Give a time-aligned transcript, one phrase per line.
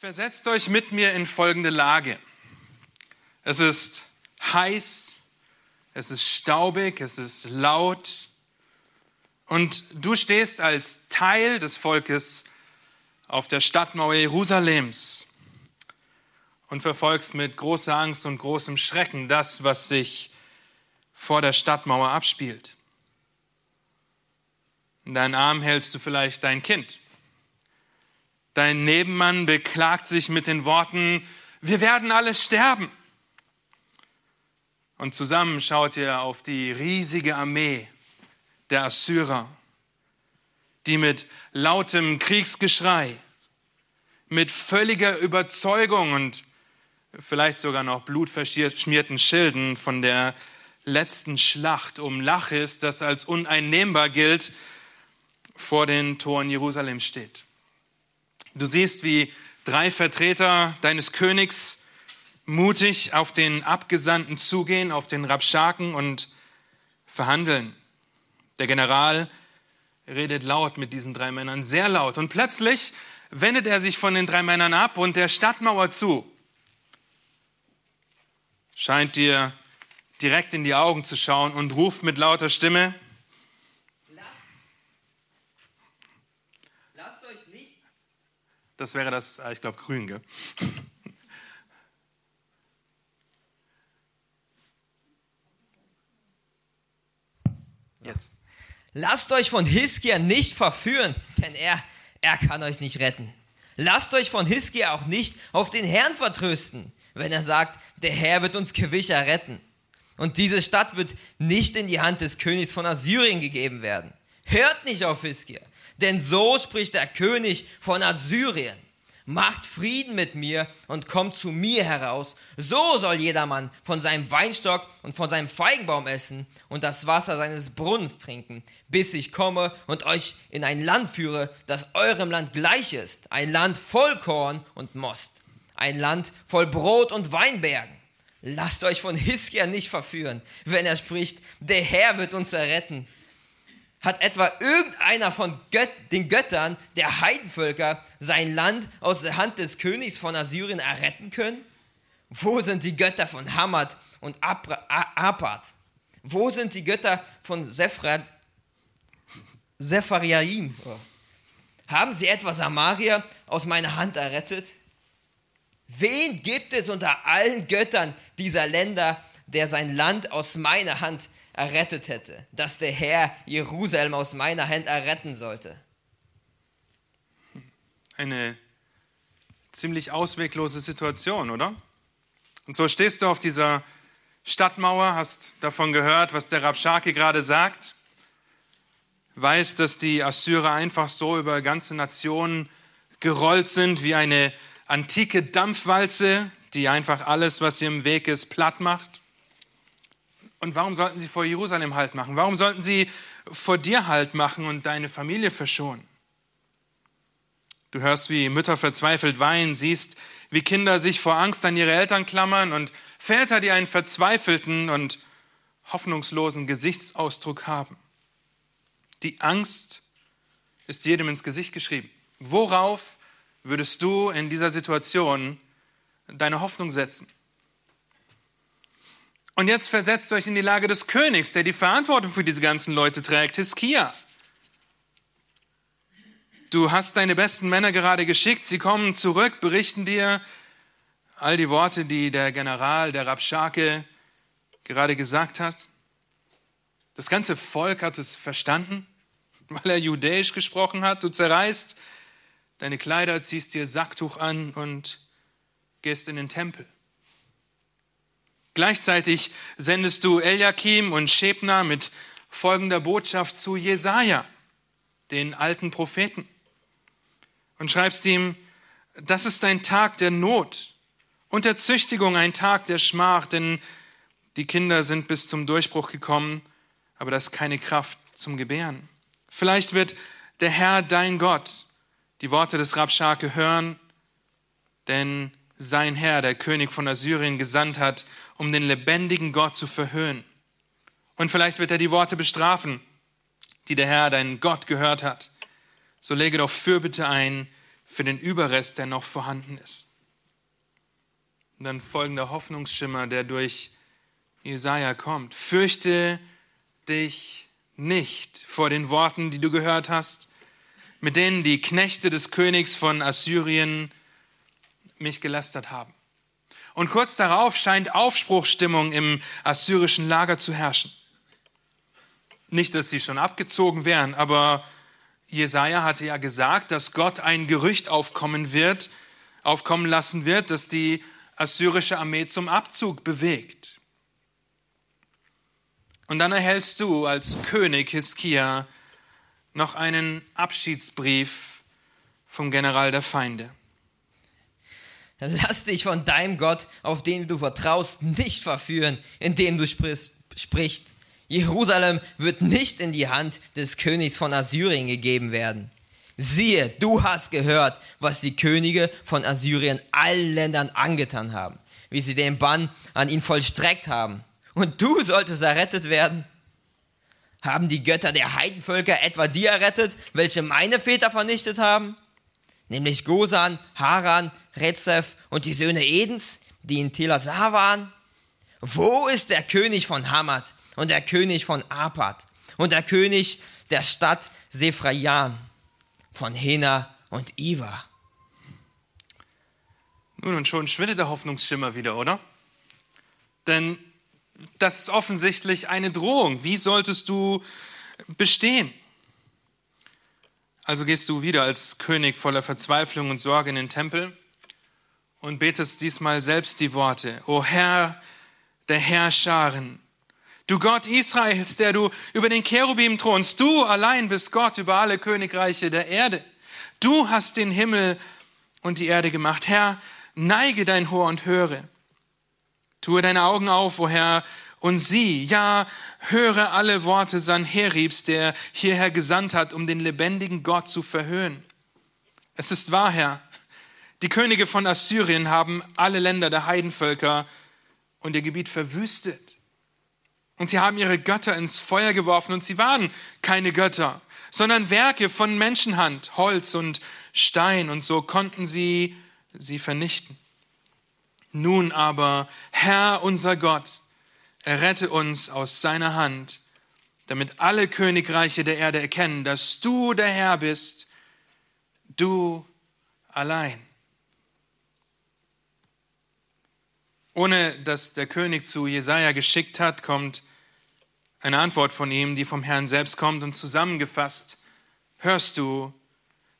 [0.00, 2.18] Versetzt euch mit mir in folgende Lage.
[3.44, 4.04] Es ist
[4.40, 5.20] heiß,
[5.92, 8.30] es ist staubig, es ist laut
[9.44, 12.44] und du stehst als Teil des Volkes
[13.28, 15.34] auf der Stadtmauer Jerusalems
[16.68, 20.30] und verfolgst mit großer Angst und großem Schrecken das, was sich
[21.12, 22.74] vor der Stadtmauer abspielt.
[25.04, 27.00] In deinen Arm hältst du vielleicht dein Kind.
[28.54, 31.26] Dein Nebenmann beklagt sich mit den Worten,
[31.60, 32.90] wir werden alle sterben.
[34.98, 37.88] Und zusammen schaut ihr auf die riesige Armee
[38.70, 39.48] der Assyrer,
[40.86, 43.16] die mit lautem Kriegsgeschrei,
[44.28, 46.44] mit völliger Überzeugung und
[47.18, 50.34] vielleicht sogar noch blutverschmierten Schilden von der
[50.84, 54.52] letzten Schlacht um Lachis, das als uneinnehmbar gilt,
[55.54, 57.44] vor den Toren Jerusalem steht.
[58.60, 59.32] Du siehst, wie
[59.64, 61.84] drei Vertreter deines Königs
[62.44, 66.28] mutig auf den Abgesandten zugehen, auf den Rabschaken und
[67.06, 67.74] verhandeln.
[68.58, 69.30] Der General
[70.06, 72.18] redet laut mit diesen drei Männern, sehr laut.
[72.18, 72.92] Und plötzlich
[73.30, 76.30] wendet er sich von den drei Männern ab und der Stadtmauer zu.
[78.74, 79.54] Scheint dir
[80.20, 82.94] direkt in die Augen zu schauen und ruft mit lauter Stimme,
[88.80, 90.22] Das wäre das, ah, ich glaube, grün, gell?
[98.00, 98.32] Jetzt.
[98.94, 101.84] Lasst euch von Hiskia nicht verführen, denn er,
[102.22, 103.30] er kann euch nicht retten.
[103.76, 108.40] Lasst euch von Hiskia auch nicht auf den Herrn vertrösten, wenn er sagt, der Herr
[108.40, 109.60] wird uns gewicher retten.
[110.16, 114.14] Und diese Stadt wird nicht in die Hand des Königs von Assyrien gegeben werden.
[114.46, 115.60] Hört nicht auf Hiskia,
[116.00, 118.76] denn so spricht der König von Assyrien.
[119.26, 122.34] Macht Frieden mit mir und kommt zu mir heraus.
[122.56, 127.70] So soll jedermann von seinem Weinstock und von seinem Feigenbaum essen und das Wasser seines
[127.70, 132.92] Brunnens trinken, bis ich komme und euch in ein Land führe, das eurem Land gleich
[132.92, 133.30] ist.
[133.30, 135.42] Ein Land voll Korn und Most.
[135.76, 138.00] Ein Land voll Brot und Weinbergen.
[138.42, 143.06] Lasst euch von Hiskia nicht verführen, wenn er spricht, der Herr wird uns erretten.
[144.00, 149.76] Hat etwa irgendeiner von Göt den Göttern der Heidenvölker sein Land aus der Hand des
[149.76, 151.64] Königs von Assyrien erretten können?
[152.30, 155.66] Wo sind die Götter von Hamad und Apad?
[156.22, 158.20] Wo sind die Götter von Sephra
[159.78, 160.74] Sephariaim?
[161.88, 164.66] Haben sie etwa Samaria aus meiner Hand errettet?
[165.88, 172.08] Wen gibt es unter allen Göttern dieser Länder, der sein Land aus meiner Hand errettet
[172.08, 175.76] hätte, dass der Herr Jerusalem aus meiner Hand erretten sollte.
[178.16, 178.56] Eine
[179.72, 181.74] ziemlich ausweglose Situation, oder?
[182.66, 183.82] Und so stehst du auf dieser
[184.44, 187.94] Stadtmauer, hast davon gehört, was der Rabschake gerade sagt,
[189.36, 192.68] weißt, dass die Assyrer einfach so über ganze Nationen
[193.20, 194.52] gerollt sind wie eine
[194.86, 199.19] antike Dampfwalze, die einfach alles, was ihr im Weg ist, platt macht.
[200.60, 202.36] Und warum sollten sie vor Jerusalem Halt machen?
[202.36, 203.08] Warum sollten sie
[203.50, 206.06] vor dir Halt machen und deine Familie verschonen?
[207.90, 210.16] Du hörst, wie Mütter verzweifelt weinen, siehst,
[210.50, 215.18] wie Kinder sich vor Angst an ihre Eltern klammern und Väter, die einen verzweifelten und
[215.86, 217.96] hoffnungslosen Gesichtsausdruck haben.
[219.22, 220.02] Die Angst
[220.86, 222.10] ist jedem ins Gesicht geschrieben.
[222.38, 223.18] Worauf
[223.62, 225.60] würdest du in dieser Situation
[226.28, 227.28] deine Hoffnung setzen?
[229.60, 232.94] Und jetzt versetzt euch in die Lage des Königs, der die Verantwortung für diese ganzen
[232.94, 234.14] Leute trägt, Hiskia.
[236.70, 240.40] Du hast deine besten Männer gerade geschickt, sie kommen zurück, berichten dir
[241.36, 244.06] all die Worte, die der General, der Rabschake
[244.82, 245.76] gerade gesagt hat.
[247.14, 249.06] Das ganze Volk hat es verstanden,
[249.68, 251.22] weil er judäisch gesprochen hat.
[251.22, 251.96] Du zerreißt
[252.78, 255.18] deine Kleider, ziehst dir Sacktuch an und
[256.00, 256.86] gehst in den Tempel.
[258.74, 262.10] Gleichzeitig sendest du Eliakim und Schebna mit
[262.48, 264.44] folgender Botschaft zu Jesaja,
[265.30, 266.48] den alten Propheten,
[267.78, 268.56] und schreibst ihm,
[269.14, 270.94] das ist ein Tag der Not
[271.48, 273.80] und der Züchtigung, ein Tag der Schmach, denn
[274.56, 276.62] die Kinder sind bis zum Durchbruch gekommen,
[277.18, 279.08] aber das ist keine Kraft zum Gebären.
[279.48, 280.14] Vielleicht wird
[280.60, 281.86] der Herr, dein Gott,
[282.40, 283.98] die Worte des Rabschake hören,
[285.08, 288.26] denn sein Herr, der König von Assyrien, gesandt hat,
[288.60, 290.44] um den lebendigen Gott zu verhöhnen.
[291.36, 293.00] Und vielleicht wird er die Worte bestrafen,
[293.88, 295.50] die der Herr, dein Gott, gehört hat.
[296.20, 297.66] So lege doch Fürbitte ein
[298.04, 300.10] für den Überrest, der noch vorhanden ist.
[301.78, 303.92] Und dann folgender Hoffnungsschimmer, der durch
[304.62, 305.54] Jesaja kommt.
[305.54, 306.38] Fürchte
[307.08, 307.66] dich
[307.96, 310.50] nicht vor den Worten, die du gehört hast,
[311.20, 314.12] mit denen die Knechte des Königs von Assyrien
[315.16, 316.12] mich gelästert haben.
[316.94, 321.12] Und kurz darauf scheint Aufbruchstimmung im assyrischen Lager zu herrschen.
[322.68, 324.84] Nicht, dass sie schon abgezogen wären, aber
[325.48, 329.10] Jesaja hatte ja gesagt, dass Gott ein Gerücht aufkommen wird,
[329.62, 331.24] aufkommen lassen wird, dass die
[331.56, 334.00] assyrische Armee zum Abzug bewegt.
[336.28, 338.86] Und dann erhältst du als König Hiskia
[339.74, 341.82] noch einen Abschiedsbrief
[342.46, 343.70] vom General der Feinde.
[345.40, 351.04] Lass dich von deinem Gott, auf den du vertraust, nicht verführen, indem du sprichst.
[351.48, 355.90] Jerusalem wird nicht in die Hand des Königs von Assyrien gegeben werden.
[356.36, 361.78] Siehe, du hast gehört, was die Könige von Assyrien allen Ländern angetan haben,
[362.08, 364.44] wie sie den Bann an ihn vollstreckt haben.
[364.74, 366.44] Und du solltest errettet werden.
[367.62, 372.16] Haben die Götter der Heidenvölker etwa die errettet, welche meine Väter vernichtet haben?
[372.90, 378.12] Nämlich Gosan, Haran, Rezef und die Söhne Edens, die in Telasar waren?
[378.80, 382.46] Wo ist der König von Hamad und der König von Apad
[382.78, 383.60] und der König
[383.90, 385.56] der Stadt Sephrajan
[386.32, 388.04] von Hena und Iva?
[390.38, 392.40] Nun und schon schwindet der Hoffnungsschimmer wieder, oder?
[393.68, 393.98] Denn
[394.80, 396.64] das ist offensichtlich eine Drohung.
[396.64, 397.62] Wie solltest du
[398.36, 398.92] bestehen?
[400.90, 404.36] Also gehst du wieder als König voller Verzweiflung und Sorge in den Tempel
[405.40, 407.40] und betest diesmal selbst die Worte.
[407.46, 408.20] O Herr,
[408.88, 410.00] der Herrscharen,
[410.66, 415.18] du Gott Israels, der du über den Cherubim thronst, du allein bist Gott über alle
[415.18, 416.44] Königreiche der Erde.
[416.98, 418.18] Du hast den Himmel
[418.82, 419.68] und die Erde gemacht.
[419.68, 419.96] Herr,
[420.34, 421.84] neige dein Ohr und höre.
[423.00, 424.42] Tue deine Augen auf, o Herr,
[424.80, 425.86] und sieh, ja,
[426.18, 431.62] höre alle Worte Sanheribs, der hierher gesandt hat, um den lebendigen Gott zu verhöhnen.
[432.56, 433.42] Es ist wahr, Herr,
[434.22, 437.46] die Könige von Assyrien haben alle Länder der Heidenvölker
[438.20, 439.40] und ihr Gebiet verwüstet.
[440.56, 443.10] Und sie haben ihre Götter ins Feuer geworfen und sie waren
[443.40, 447.00] keine Götter, sondern Werke von Menschenhand, Holz und
[447.32, 449.16] Stein und so konnten sie
[449.54, 450.38] sie vernichten.
[451.52, 454.02] Nun aber, Herr unser Gott,
[454.62, 456.60] errette uns aus seiner Hand,
[457.26, 461.08] damit alle Königreiche der Erde erkennen, dass du der Herr bist,
[462.16, 462.66] du
[463.28, 463.80] allein.
[467.34, 470.42] Ohne dass der König zu Jesaja geschickt hat, kommt
[471.40, 474.58] eine Antwort von ihm, die vom Herrn selbst kommt und zusammengefasst
[475.16, 475.94] hörst du,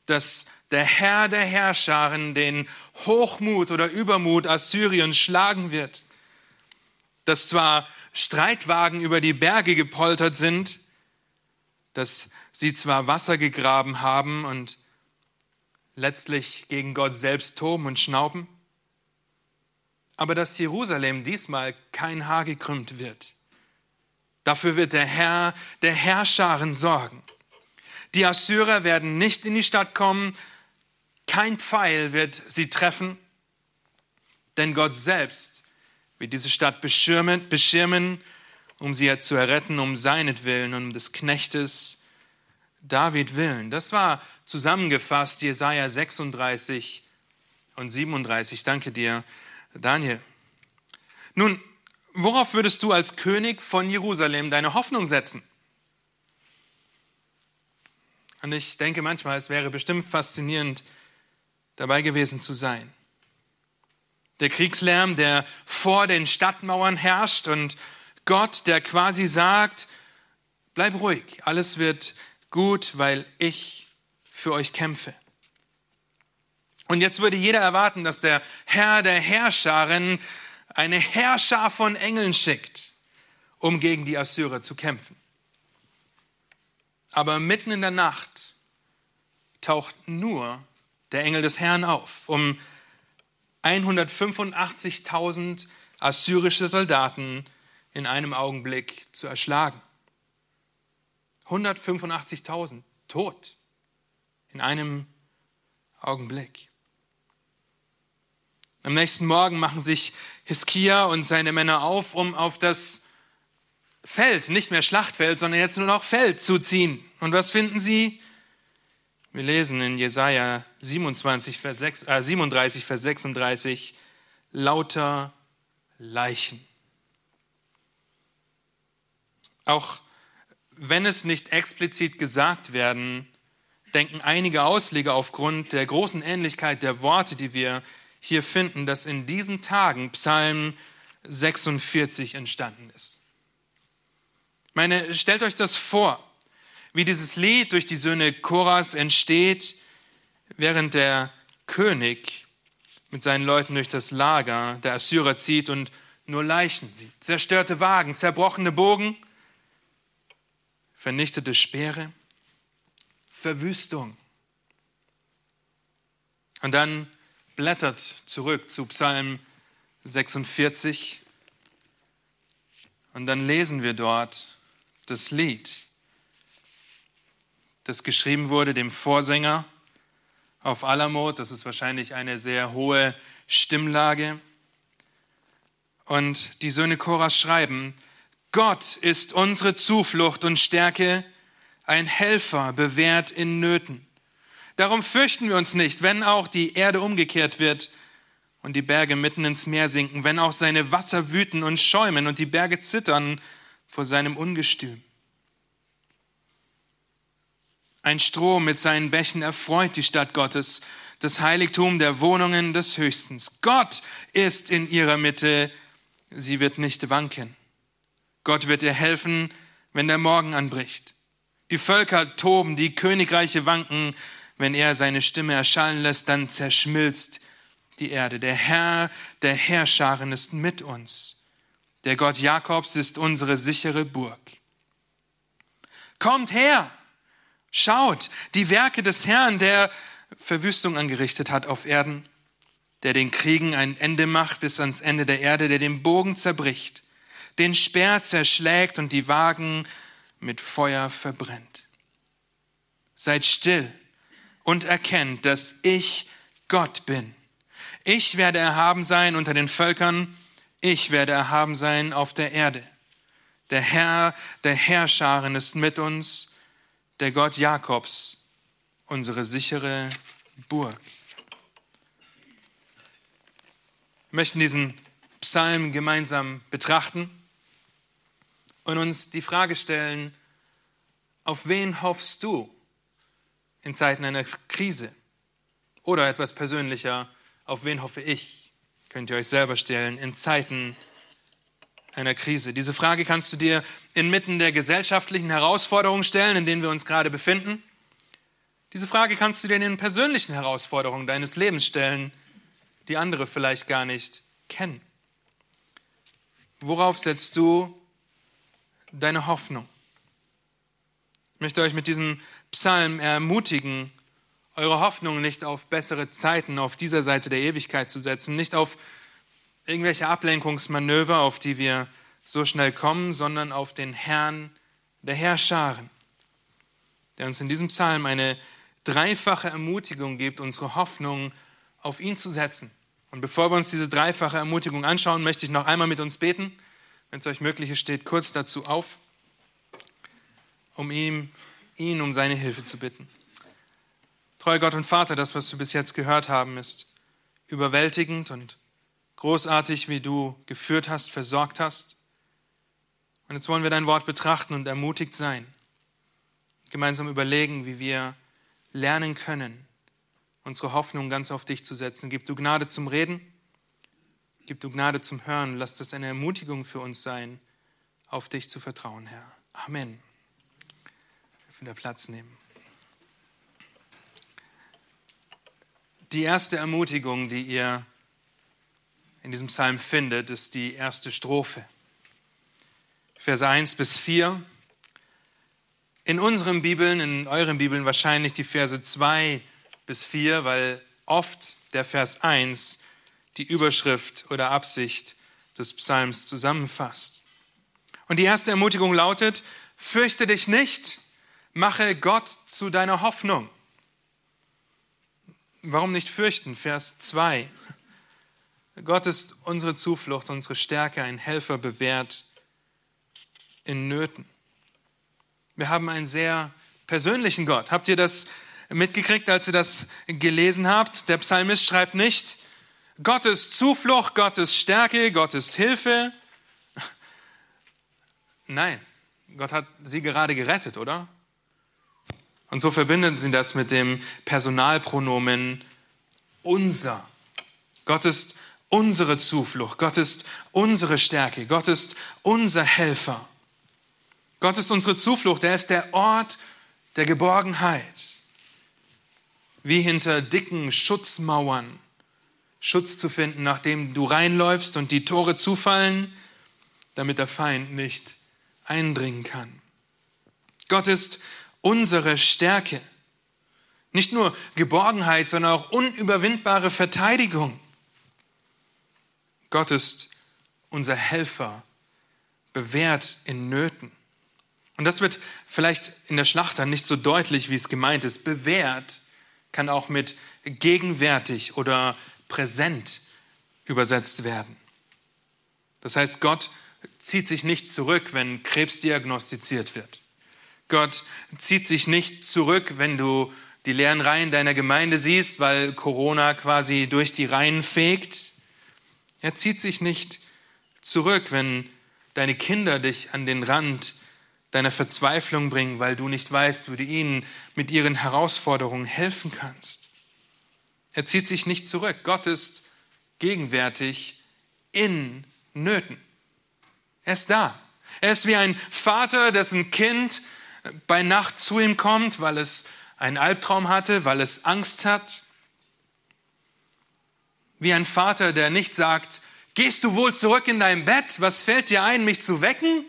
[0.05, 2.67] dass der Herr der Herrscharen den
[3.05, 6.05] Hochmut oder Übermut Assyriens schlagen wird.
[7.31, 10.81] Dass zwar Streitwagen über die Berge gepoltert sind,
[11.93, 14.77] dass sie zwar Wasser gegraben haben und
[15.95, 18.49] letztlich gegen Gott selbst toben und schnauben,
[20.17, 23.31] aber dass Jerusalem diesmal kein Haar gekrümmt wird.
[24.43, 25.53] Dafür wird der Herr
[25.83, 27.23] der Herrscharen sorgen.
[28.13, 30.37] Die Assyrer werden nicht in die Stadt kommen,
[31.27, 33.17] kein Pfeil wird sie treffen,
[34.57, 35.63] denn Gott selbst
[36.21, 38.21] wird diese Stadt beschirmen, beschirmen
[38.77, 42.03] um sie zu erretten, um seinetwillen, um des Knechtes
[42.81, 43.71] David willen.
[43.71, 47.03] Das war zusammengefasst Jesaja 36
[47.75, 48.63] und 37.
[48.63, 49.23] Danke dir,
[49.73, 50.21] Daniel.
[51.33, 51.59] Nun,
[52.13, 55.41] worauf würdest du als König von Jerusalem deine Hoffnung setzen?
[58.43, 60.83] Und ich denke manchmal, es wäre bestimmt faszinierend,
[61.77, 62.93] dabei gewesen zu sein.
[64.41, 67.77] Der Kriegslärm, der vor den Stadtmauern herrscht und
[68.25, 69.87] Gott, der quasi sagt,
[70.73, 72.15] bleib ruhig, alles wird
[72.49, 73.87] gut, weil ich
[74.29, 75.13] für euch kämpfe.
[76.87, 80.19] Und jetzt würde jeder erwarten, dass der Herr der Herrscharen
[80.69, 82.93] eine Herrscher von Engeln schickt,
[83.59, 85.15] um gegen die Assyrer zu kämpfen.
[87.11, 88.55] Aber mitten in der Nacht
[89.61, 90.63] taucht nur
[91.11, 92.59] der Engel des Herrn auf, um
[93.63, 95.67] 185.000
[95.99, 97.45] assyrische Soldaten
[97.93, 99.79] in einem Augenblick zu erschlagen.
[101.47, 103.57] 185.000 tot
[104.53, 105.05] in einem
[105.99, 106.69] Augenblick.
[108.83, 110.13] Am nächsten Morgen machen sich
[110.43, 113.07] Hiskia und seine Männer auf, um auf das
[114.03, 117.03] Feld, nicht mehr Schlachtfeld, sondern jetzt nur noch Feld zu ziehen.
[117.19, 118.19] Und was finden sie?
[119.33, 123.93] Wir lesen in Jesaja 27, Vers 6, äh, 37, Vers 36,
[124.51, 125.31] lauter
[125.97, 126.65] Leichen.
[129.63, 130.01] Auch
[130.71, 133.25] wenn es nicht explizit gesagt werden,
[133.93, 137.81] denken einige Ausleger aufgrund der großen Ähnlichkeit der Worte, die wir
[138.19, 140.73] hier finden, dass in diesen Tagen Psalm
[141.23, 143.21] 46 entstanden ist.
[144.73, 146.30] Meine, stellt euch das vor
[146.93, 149.75] wie dieses Lied durch die Söhne Choras entsteht,
[150.57, 151.31] während der
[151.67, 152.45] König
[153.11, 155.91] mit seinen Leuten durch das Lager der Assyrer zieht und
[156.25, 157.11] nur Leichen sieht.
[157.19, 159.17] Zerstörte Wagen, zerbrochene Bogen,
[160.93, 162.11] vernichtete Speere,
[163.29, 164.15] Verwüstung.
[166.61, 167.07] Und dann
[167.55, 169.39] blättert zurück zu Psalm
[170.03, 171.21] 46
[173.13, 174.57] und dann lesen wir dort
[175.05, 175.83] das Lied
[177.91, 179.65] das geschrieben wurde, dem Vorsänger
[180.61, 181.39] auf Alamot.
[181.39, 183.13] Das ist wahrscheinlich eine sehr hohe
[183.47, 184.39] Stimmlage.
[186.05, 187.93] Und die Söhne Koras schreiben,
[188.53, 191.25] Gott ist unsere Zuflucht und Stärke,
[191.83, 194.07] ein Helfer bewährt in Nöten.
[194.77, 197.89] Darum fürchten wir uns nicht, wenn auch die Erde umgekehrt wird
[198.61, 202.39] und die Berge mitten ins Meer sinken, wenn auch seine Wasser wüten und schäumen und
[202.39, 203.41] die Berge zittern
[203.85, 205.03] vor seinem Ungestüm.
[208.03, 210.81] Ein Strom mit seinen Bächen erfreut die Stadt Gottes,
[211.19, 213.61] das Heiligtum der Wohnungen des Höchstens.
[213.61, 214.01] Gott
[214.33, 215.71] ist in ihrer Mitte,
[216.31, 217.55] sie wird nicht wanken.
[218.43, 219.53] Gott wird ihr helfen,
[219.93, 221.13] wenn der Morgen anbricht.
[221.69, 224.15] Die Völker toben, die Königreiche wanken.
[224.57, 227.39] Wenn er seine Stimme erschallen lässt, dann zerschmilzt
[227.99, 228.39] die Erde.
[228.39, 229.11] Der Herr
[229.43, 231.43] der Herrscharen ist mit uns.
[232.03, 234.39] Der Gott Jakobs ist unsere sichere Burg.
[236.17, 236.91] Kommt her!
[237.71, 239.89] Schaut, die Werke des Herrn, der
[240.37, 242.27] Verwüstung angerichtet hat auf Erden,
[243.03, 247.03] der den Kriegen ein Ende macht bis ans Ende der Erde, der den Bogen zerbricht,
[247.57, 249.87] den Speer zerschlägt und die Wagen
[250.39, 251.87] mit Feuer verbrennt.
[253.15, 253.91] Seid still
[254.63, 256.29] und erkennt, dass ich
[256.67, 257.35] Gott bin.
[258.03, 260.35] Ich werde erhaben sein unter den Völkern,
[260.81, 262.83] ich werde erhaben sein auf der Erde.
[263.69, 266.50] Der Herr der Herrscharen ist mit uns
[267.21, 268.49] der Gott Jakobs,
[269.05, 270.09] unsere sichere
[270.67, 270.99] Burg.
[274.31, 274.99] Wir möchten diesen
[275.39, 277.29] Psalm gemeinsam betrachten
[278.85, 280.35] und uns die Frage stellen,
[281.43, 282.73] auf wen hoffst du
[283.83, 285.13] in Zeiten einer Krise?
[286.01, 287.29] Oder etwas persönlicher,
[287.65, 288.73] auf wen hoffe ich?
[289.09, 290.97] Könnt ihr euch selber stellen in Zeiten
[292.13, 292.73] einer Krise?
[292.73, 297.29] Diese Frage kannst du dir inmitten der gesellschaftlichen Herausforderungen stellen, in denen wir uns gerade
[297.29, 297.81] befinden.
[298.93, 302.31] Diese Frage kannst du dir in den persönlichen Herausforderungen deines Lebens stellen,
[303.07, 305.01] die andere vielleicht gar nicht kennen.
[306.81, 307.97] Worauf setzt du
[309.11, 309.87] deine Hoffnung?
[311.55, 312.41] Ich möchte euch mit diesem
[312.71, 314.11] Psalm ermutigen,
[314.75, 318.97] eure Hoffnung nicht auf bessere Zeiten auf dieser Seite der Ewigkeit zu setzen, nicht auf
[319.85, 322.07] irgendwelche Ablenkungsmanöver, auf die wir
[322.43, 324.71] so schnell kommen, sondern auf den Herrn
[325.21, 326.09] der Herrscharen,
[327.37, 328.57] der uns in diesem Psalm eine
[329.03, 331.51] dreifache Ermutigung gibt, unsere Hoffnung
[332.01, 332.91] auf ihn zu setzen.
[333.31, 336.75] Und bevor wir uns diese dreifache Ermutigung anschauen, möchte ich noch einmal mit uns beten.
[337.29, 339.19] Wenn es euch möglich ist, steht kurz dazu auf,
[340.95, 341.49] um ihm,
[341.95, 343.29] ihn um seine Hilfe zu bitten.
[344.59, 347.07] Treuer Gott und Vater, das, was wir bis jetzt gehört haben, ist
[347.67, 348.77] überwältigend und
[349.41, 352.15] großartig, wie du geführt hast, versorgt hast.
[353.49, 355.65] Und jetzt wollen wir dein Wort betrachten und ermutigt sein,
[356.91, 358.35] gemeinsam überlegen, wie wir
[358.91, 359.87] lernen können,
[360.63, 362.29] unsere Hoffnung ganz auf dich zu setzen.
[362.29, 363.41] Gib du Gnade zum Reden,
[364.67, 365.75] gib du Gnade zum Hören.
[365.75, 367.59] Lass das eine Ermutigung für uns sein,
[368.27, 369.51] auf dich zu vertrauen, Herr.
[369.73, 370.21] Amen.
[371.79, 372.55] Wir dürfen Platz nehmen.
[376.31, 378.05] Die erste Ermutigung, die ihr
[379.43, 381.85] in diesem Psalm findet, ist die erste Strophe.
[383.37, 384.61] Verse 1 bis 4.
[386.25, 389.61] In unseren Bibeln, in euren Bibeln wahrscheinlich die Verse 2
[390.05, 392.99] bis 4, weil oft der Vers 1
[393.57, 395.35] die Überschrift oder Absicht
[395.77, 397.43] des Psalms zusammenfasst.
[398.27, 399.63] Und die erste Ermutigung lautet,
[399.97, 401.19] fürchte dich nicht,
[401.73, 403.69] mache Gott zu deiner Hoffnung.
[405.81, 406.75] Warum nicht fürchten?
[406.75, 407.67] Vers 2.
[409.03, 412.45] Gott ist unsere Zuflucht, unsere Stärke, ein Helfer bewährt
[413.83, 414.45] in Nöten.
[415.75, 416.71] Wir haben einen sehr
[417.07, 417.91] persönlichen Gott.
[417.91, 418.45] Habt ihr das
[418.89, 421.29] mitgekriegt, als ihr das gelesen habt?
[421.29, 422.57] Der Psalmist schreibt nicht,
[423.23, 426.31] Gottes Zuflucht, Gottes Stärke, Gottes Hilfe.
[428.67, 428.99] Nein,
[429.57, 431.27] Gott hat sie gerade gerettet, oder?
[432.69, 435.83] Und so verbinden sie das mit dem Personalpronomen
[436.61, 437.27] unser.
[438.05, 438.60] Gott ist
[438.91, 443.47] unsere Zuflucht, Gott ist unsere Stärke, Gott ist unser Helfer.
[444.59, 446.59] Gott ist unsere Zuflucht, er ist der Ort
[447.15, 448.03] der Geborgenheit.
[449.81, 451.99] Wie hinter dicken Schutzmauern
[452.79, 456.31] Schutz zu finden, nachdem du reinläufst und die Tore zufallen,
[457.15, 458.35] damit der Feind nicht
[458.85, 459.81] eindringen kann.
[460.89, 461.39] Gott ist
[461.79, 462.99] unsere Stärke.
[464.11, 467.79] Nicht nur Geborgenheit, sondern auch unüberwindbare Verteidigung.
[469.71, 470.29] Gott ist
[470.89, 471.81] unser Helfer,
[472.73, 474.11] bewährt in Nöten.
[474.97, 478.43] Und das wird vielleicht in der Schlacht dann nicht so deutlich, wie es gemeint ist.
[478.43, 479.19] Bewährt
[479.71, 482.15] kann auch mit gegenwärtig oder
[482.49, 483.21] präsent
[483.85, 484.75] übersetzt werden.
[486.01, 486.69] Das heißt, Gott
[487.17, 490.21] zieht sich nicht zurück, wenn Krebs diagnostiziert wird.
[490.87, 491.23] Gott
[491.57, 493.51] zieht sich nicht zurück, wenn du
[493.85, 498.51] die leeren Reihen deiner Gemeinde siehst, weil Corona quasi durch die Reihen fegt.
[499.41, 500.39] Er zieht sich nicht
[501.01, 501.89] zurück, wenn
[502.33, 504.13] deine Kinder dich an den Rand
[504.71, 507.45] deiner Verzweiflung bringen, weil du nicht weißt, wie du ihnen
[507.75, 510.09] mit ihren Herausforderungen helfen kannst.
[511.13, 512.17] Er zieht sich nicht zurück.
[512.23, 512.85] Gott ist
[513.39, 514.39] gegenwärtig
[514.93, 516.17] in Nöten.
[517.23, 517.77] Er ist da.
[518.21, 520.41] Er ist wie ein Vater, dessen Kind
[521.07, 522.85] bei Nacht zu ihm kommt, weil es
[523.17, 525.43] einen Albtraum hatte, weil es Angst hat.
[527.81, 529.41] Wie ein Vater, der nicht sagt,
[529.73, 533.03] gehst du wohl zurück in dein Bett, was fällt dir ein, mich zu wecken?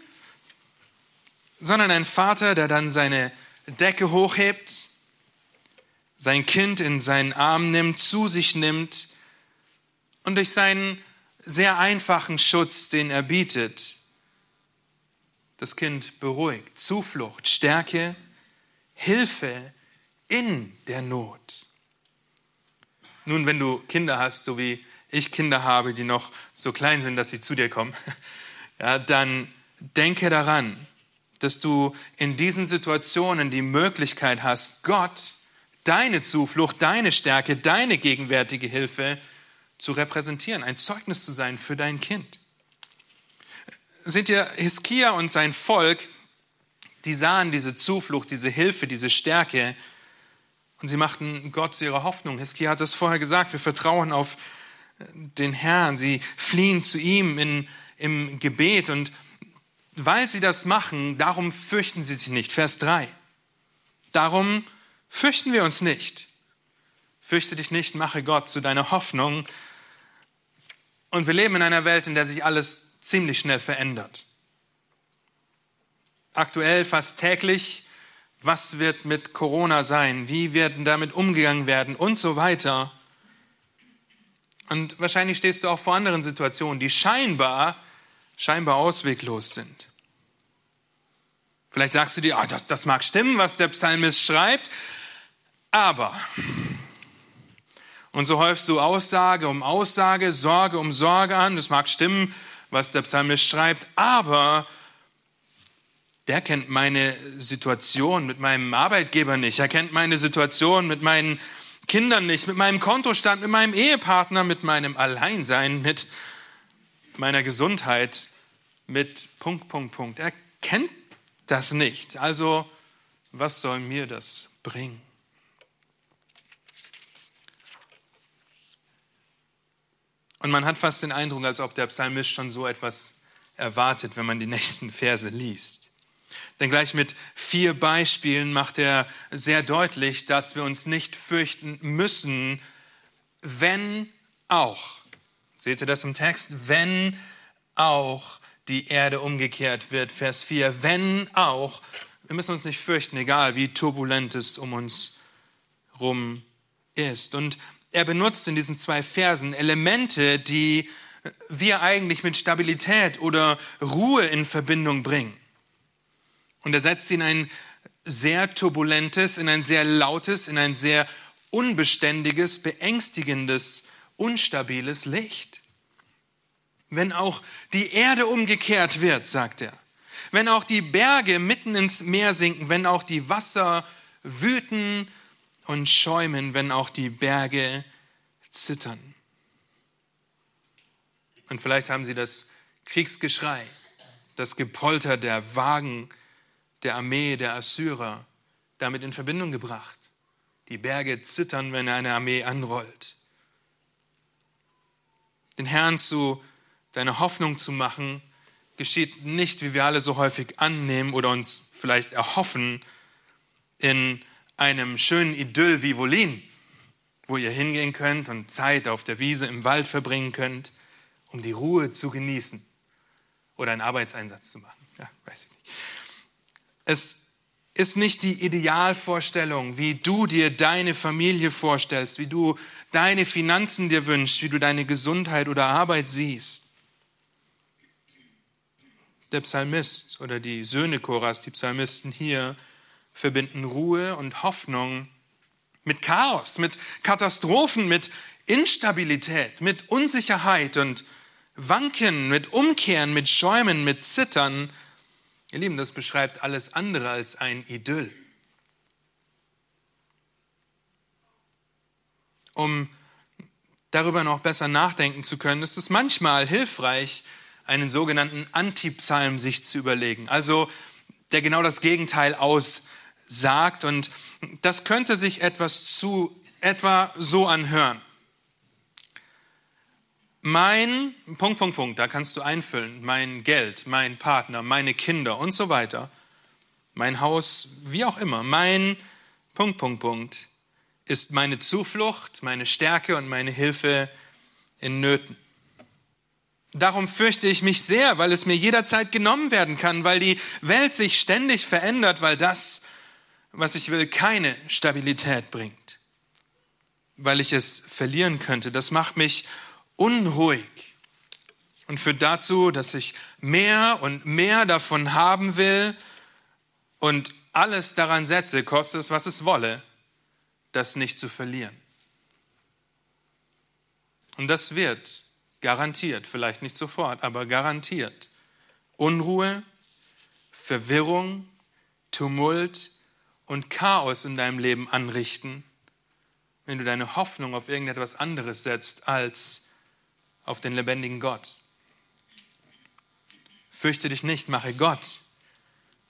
[1.61, 3.31] Sondern ein Vater, der dann seine
[3.67, 4.89] Decke hochhebt,
[6.17, 9.09] sein Kind in seinen Arm nimmt, zu sich nimmt
[10.23, 10.99] und durch seinen
[11.41, 13.97] sehr einfachen Schutz, den er bietet,
[15.59, 16.79] das Kind beruhigt.
[16.79, 18.17] Zuflucht, Stärke,
[18.95, 19.75] Hilfe
[20.29, 21.62] in der Not.
[23.25, 27.17] Nun, wenn du Kinder hast, so wie ich Kinder habe, die noch so klein sind,
[27.17, 27.95] dass sie zu dir kommen,
[28.81, 30.77] ja, dann denke daran,
[31.39, 35.33] dass du in diesen Situationen die Möglichkeit hast, Gott,
[35.85, 39.19] deine Zuflucht, deine Stärke, deine gegenwärtige Hilfe
[39.79, 42.39] zu repräsentieren, ein Zeugnis zu sein für dein Kind.
[44.05, 46.09] Seht ihr, Hiskia und sein Volk,
[47.05, 49.75] die sahen diese Zuflucht, diese Hilfe, diese Stärke
[50.83, 52.39] und sie machten Gott zu ihrer Hoffnung.
[52.39, 54.37] Hiskia hat das vorher gesagt, wir vertrauen auf
[55.15, 59.13] den Herrn, sie fliehen zu ihm in, im Gebet und
[59.95, 62.51] weil sie das machen, darum fürchten sie sich nicht.
[62.51, 63.09] Vers 3.
[64.11, 64.65] Darum
[65.09, 66.29] fürchten wir uns nicht.
[67.21, 69.47] Fürchte dich nicht, mache Gott zu deiner Hoffnung.
[71.11, 74.25] Und wir leben in einer Welt, in der sich alles ziemlich schnell verändert.
[76.33, 77.85] Aktuell fast täglich,
[78.45, 82.93] was wird mit Corona sein, wie werden damit umgegangen werden und so weiter.
[84.69, 87.77] Und wahrscheinlich stehst du auch vor anderen Situationen, die scheinbar,
[88.37, 89.89] scheinbar ausweglos sind.
[91.71, 94.71] Vielleicht sagst du dir, oh, das, das mag stimmen, was der Psalmist schreibt,
[95.71, 96.15] aber.
[98.13, 101.57] Und so häufst du Aussage um Aussage, Sorge um Sorge an.
[101.57, 102.35] Das mag stimmen,
[102.71, 104.67] was der Psalmist schreibt, aber
[106.29, 111.41] der kennt meine Situation mit meinem Arbeitgeber nicht, er kennt meine Situation mit meinen
[111.89, 116.07] Kindern nicht, mit meinem Kontostand, mit meinem Ehepartner, mit meinem Alleinsein, mit
[117.17, 118.29] meiner Gesundheit,
[118.87, 120.19] mit Punkt, Punkt, Punkt.
[120.19, 120.91] Er kennt
[121.47, 122.17] das nicht.
[122.17, 122.71] Also,
[123.33, 125.03] was soll mir das bringen?
[130.39, 133.21] Und man hat fast den Eindruck, als ob der Psalmist schon so etwas
[133.55, 135.92] erwartet, wenn man die nächsten Verse liest.
[136.63, 142.61] Denn gleich mit vier Beispielen macht er sehr deutlich, dass wir uns nicht fürchten müssen,
[143.41, 144.09] wenn
[144.47, 145.01] auch,
[145.57, 147.19] seht ihr das im Text, wenn
[147.75, 151.83] auch die Erde umgekehrt wird, Vers 4, wenn auch,
[152.29, 155.19] wir müssen uns nicht fürchten, egal wie turbulent es um uns
[155.99, 156.45] rum
[156.95, 157.35] ist.
[157.35, 157.59] Und
[157.91, 160.89] er benutzt in diesen zwei Versen Elemente, die
[161.49, 165.37] wir eigentlich mit Stabilität oder Ruhe in Verbindung bringen.
[166.63, 167.51] Und er setzt sie in ein
[168.05, 171.07] sehr turbulentes, in ein sehr lautes, in ein sehr
[171.51, 173.85] unbeständiges, beängstigendes,
[174.17, 175.63] unstabiles Licht.
[176.89, 179.73] Wenn auch die Erde umgekehrt wird, sagt er,
[180.31, 183.87] wenn auch die Berge mitten ins Meer sinken, wenn auch die Wasser
[184.23, 185.09] wüten
[185.67, 187.85] und schäumen, wenn auch die Berge
[188.51, 188.99] zittern.
[191.49, 192.51] Und vielleicht haben sie das
[192.85, 193.67] Kriegsgeschrei,
[194.37, 196.09] das Gepolter der Wagen
[196.83, 198.25] der Armee der Assyrer
[198.79, 199.99] damit in Verbindung gebracht.
[200.69, 203.17] Die Berge zittern, wenn eine Armee anrollt.
[205.59, 206.43] Den Herrn zu
[206.93, 208.23] deiner Hoffnung zu machen,
[208.77, 212.83] geschieht nicht, wie wir alle so häufig annehmen oder uns vielleicht erhoffen,
[213.79, 214.25] in
[214.57, 216.43] einem schönen Idyll wie Wolin,
[217.27, 220.73] wo ihr hingehen könnt und Zeit auf der Wiese im Wald verbringen könnt,
[221.29, 222.65] um die Ruhe zu genießen
[223.57, 224.87] oder einen Arbeitseinsatz zu machen.
[224.99, 225.73] Ja, weiß ich nicht.
[226.85, 227.23] Es
[227.75, 232.59] ist nicht die Idealvorstellung, wie du dir deine Familie vorstellst, wie du
[232.91, 236.77] deine Finanzen dir wünschst, wie du deine Gesundheit oder Arbeit siehst.
[239.33, 242.55] Der Psalmist oder die Söhne Choras, die Psalmisten hier,
[243.15, 245.09] verbinden Ruhe und Hoffnung
[245.85, 248.11] mit Chaos, mit Katastrophen, mit
[248.47, 251.05] Instabilität, mit Unsicherheit und
[251.55, 254.71] Wanken, mit Umkehren, mit Schäumen, mit Zittern.
[255.53, 258.11] Ihr Lieben, das beschreibt alles andere als ein Idyll.
[262.55, 262.89] Um
[263.91, 267.23] darüber noch besser nachdenken zu können, ist es manchmal hilfreich,
[267.67, 270.27] einen sogenannten Antipsalm sich zu überlegen.
[270.31, 270.71] Also
[271.33, 273.85] der genau das Gegenteil aussagt.
[273.85, 274.11] Und
[274.63, 278.01] das könnte sich etwas zu etwa so anhören.
[280.45, 285.53] Mein Punkt, Punkt, Punkt, da kannst du einfüllen, mein Geld, mein Partner, meine Kinder und
[285.53, 286.11] so weiter,
[286.95, 288.97] mein Haus, wie auch immer, mein
[289.55, 290.49] Punkt, Punkt, Punkt
[291.05, 294.11] ist meine Zuflucht, meine Stärke und meine Hilfe
[294.81, 295.37] in Nöten.
[296.73, 300.93] Darum fürchte ich mich sehr, weil es mir jederzeit genommen werden kann, weil die Welt
[300.93, 302.83] sich ständig verändert, weil das,
[303.53, 306.01] was ich will, keine Stabilität bringt,
[307.17, 308.73] weil ich es verlieren könnte.
[308.73, 309.45] Das macht mich
[309.97, 310.97] unruhig
[311.87, 315.97] und führt dazu, dass ich mehr und mehr davon haben will
[316.99, 319.83] und alles daran setze, koste es, was es wolle,
[320.73, 321.77] das nicht zu verlieren.
[324.37, 325.23] Und das wird
[325.63, 328.31] Garantiert, vielleicht nicht sofort, aber garantiert.
[328.97, 329.63] Unruhe,
[330.51, 331.49] Verwirrung,
[332.11, 332.91] Tumult
[333.47, 335.63] und Chaos in deinem Leben anrichten,
[336.67, 339.71] wenn du deine Hoffnung auf irgendetwas anderes setzt als
[340.45, 341.59] auf den lebendigen Gott.
[343.71, 345.21] Fürchte dich nicht, mache Gott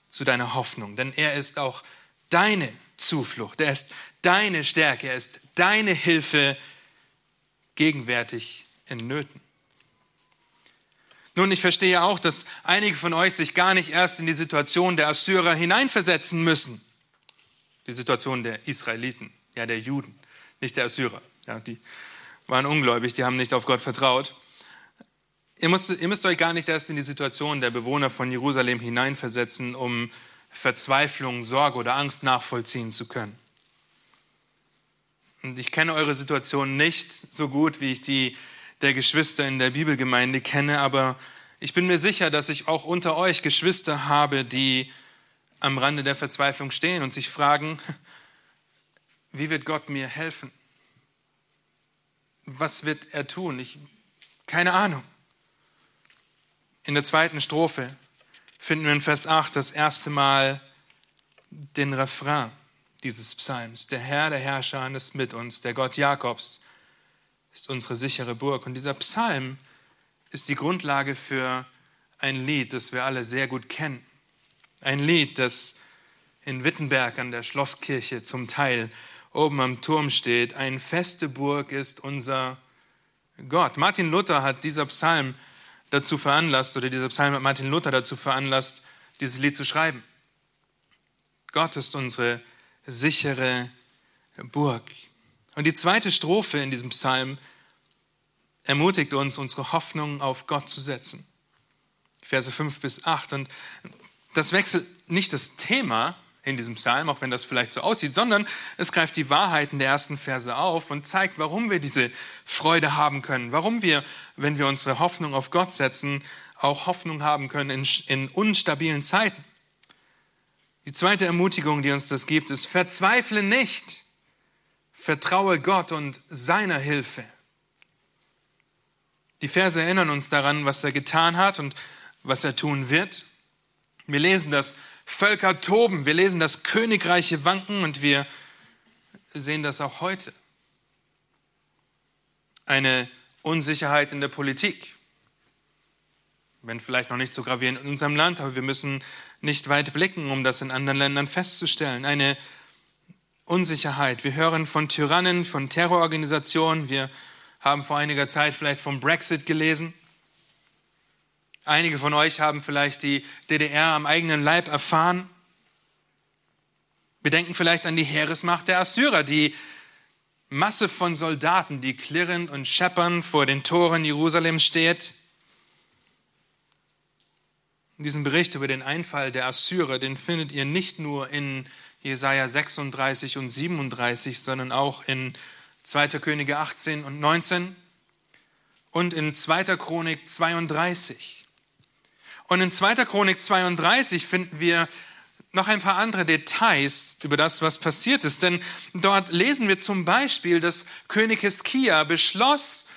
[0.09, 1.83] zu deiner Hoffnung, denn er ist auch
[2.29, 6.57] deine Zuflucht, er ist deine Stärke, er ist deine Hilfe
[7.75, 9.41] gegenwärtig in Nöten.
[11.35, 14.97] Nun, ich verstehe auch, dass einige von euch sich gar nicht erst in die Situation
[14.97, 16.79] der Assyrer hineinversetzen müssen.
[17.87, 20.17] Die Situation der Israeliten, ja, der Juden,
[20.61, 21.21] nicht der Assyrer.
[21.47, 21.79] Ja, die
[22.47, 24.35] waren ungläubig, die haben nicht auf Gott vertraut.
[25.59, 28.79] Ihr müsst, ihr müsst euch gar nicht erst in die Situation der Bewohner von Jerusalem
[28.79, 30.09] hineinversetzen, um
[30.49, 33.37] Verzweiflung, Sorge oder Angst nachvollziehen zu können.
[35.41, 38.37] Und ich kenne eure Situation nicht so gut, wie ich die
[38.81, 41.17] der Geschwister in der Bibelgemeinde kenne, aber
[41.61, 44.91] ich bin mir sicher, dass ich auch unter euch Geschwister habe, die
[45.61, 47.77] am Rande der Verzweiflung stehen und sich fragen,
[49.31, 50.51] wie wird Gott mir helfen?
[52.45, 53.59] Was wird er tun?
[53.59, 53.77] Ich,
[54.47, 55.03] keine Ahnung.
[56.83, 57.95] In der zweiten Strophe
[58.59, 60.61] finden wir in Vers 8 das erste Mal
[61.49, 62.51] den Refrain
[63.03, 63.87] dieses Psalms.
[63.87, 66.61] Der Herr, der Herrscher ist mit uns, der Gott Jakobs
[67.53, 68.65] ist unsere sichere Burg.
[68.65, 69.57] Und dieser Psalm
[70.31, 71.65] ist die Grundlage für
[72.17, 74.03] ein Lied, das wir alle sehr gut kennen.
[74.81, 75.75] Ein Lied, das
[76.41, 78.89] in Wittenberg an der Schlosskirche zum Teil
[79.33, 80.53] oben am Turm steht.
[80.53, 82.57] Eine feste Burg ist unser
[83.49, 83.77] Gott.
[83.77, 85.35] Martin Luther hat dieser Psalm
[85.89, 88.83] dazu veranlasst, oder dieser Psalm hat Martin Luther dazu veranlasst,
[89.19, 90.03] dieses Lied zu schreiben.
[91.51, 92.41] Gott ist unsere
[92.85, 93.69] sichere
[94.51, 94.83] Burg.
[95.55, 97.37] Und die zweite Strophe in diesem Psalm
[98.63, 101.25] ermutigt uns, unsere Hoffnung auf Gott zu setzen.
[102.23, 103.33] Verse 5 bis 8.
[103.33, 103.49] Und
[104.33, 108.45] das wechselt nicht das Thema in diesem Psalm, auch wenn das vielleicht so aussieht, sondern
[108.77, 112.11] es greift die Wahrheiten der ersten Verse auf und zeigt, warum wir diese
[112.45, 114.03] Freude haben können, warum wir,
[114.35, 116.21] wenn wir unsere Hoffnung auf Gott setzen,
[116.57, 119.43] auch Hoffnung haben können in, in unstabilen Zeiten.
[120.85, 124.03] Die zweite Ermutigung, die uns das gibt, ist, verzweifle nicht.
[124.91, 127.23] Vertraue Gott und seiner Hilfe.
[129.41, 131.75] Die Verse erinnern uns daran, was er getan hat und
[132.23, 133.25] was er tun wird.
[134.07, 138.25] Wir lesen, dass Völker toben, wir lesen, dass Königreiche wanken und wir
[139.33, 140.33] sehen das auch heute.
[142.65, 143.09] Eine
[143.41, 144.95] Unsicherheit in der Politik.
[146.61, 149.03] Wenn vielleicht noch nicht so gravierend in unserem Land, aber wir müssen
[149.41, 152.05] nicht weit blicken, um das in anderen Ländern festzustellen.
[152.05, 152.37] Eine
[153.43, 154.23] Unsicherheit.
[154.23, 156.87] Wir hören von Tyrannen, von Terrororganisationen.
[156.87, 157.09] Wir
[157.59, 159.93] haben vor einiger Zeit vielleicht vom Brexit gelesen.
[161.65, 165.29] Einige von euch haben vielleicht die DDR am eigenen Leib erfahren.
[167.21, 169.55] Wir denken vielleicht an die Heeresmacht der Assyrer, die
[170.49, 175.13] Masse von Soldaten, die klirrend und scheppernd vor den Toren Jerusalems steht.
[177.97, 181.65] Diesen Bericht über den Einfall der Assyrer, den findet ihr nicht nur in
[182.01, 185.33] Jesaja 36 und 37, sondern auch in
[185.83, 186.19] 2.
[186.19, 187.73] Könige 18 und 19
[188.91, 189.77] und in 2.
[189.77, 191.42] Chronik 32.
[192.47, 192.95] Und in 2.
[193.05, 194.87] Chronik 32 finden wir
[195.51, 198.43] noch ein paar andere Details über das, was passiert ist.
[198.43, 198.61] Denn
[198.93, 202.87] dort lesen wir zum Beispiel, dass König Hiskia beschloss,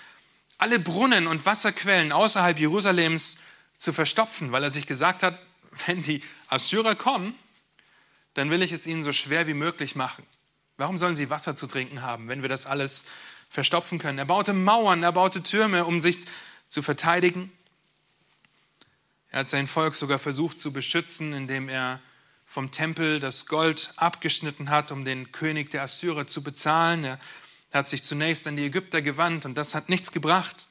[0.58, 3.38] alle Brunnen und Wasserquellen außerhalb Jerusalems
[3.76, 5.38] zu verstopfen, weil er sich gesagt hat,
[5.86, 7.34] wenn die Assyrer kommen,
[8.34, 10.24] dann will ich es ihnen so schwer wie möglich machen.
[10.78, 13.04] Warum sollen sie Wasser zu trinken haben, wenn wir das alles
[13.50, 14.18] verstopfen können?
[14.18, 16.18] Er baute Mauern, er baute Türme, um sich
[16.68, 17.52] zu verteidigen.
[19.30, 22.00] Er hat sein Volk sogar versucht zu beschützen, indem er
[22.46, 27.04] vom Tempel das Gold abgeschnitten hat, um den König der Assyrer zu bezahlen.
[27.04, 27.18] Er
[27.72, 30.68] hat sich zunächst an die Ägypter gewandt und das hat nichts gebracht.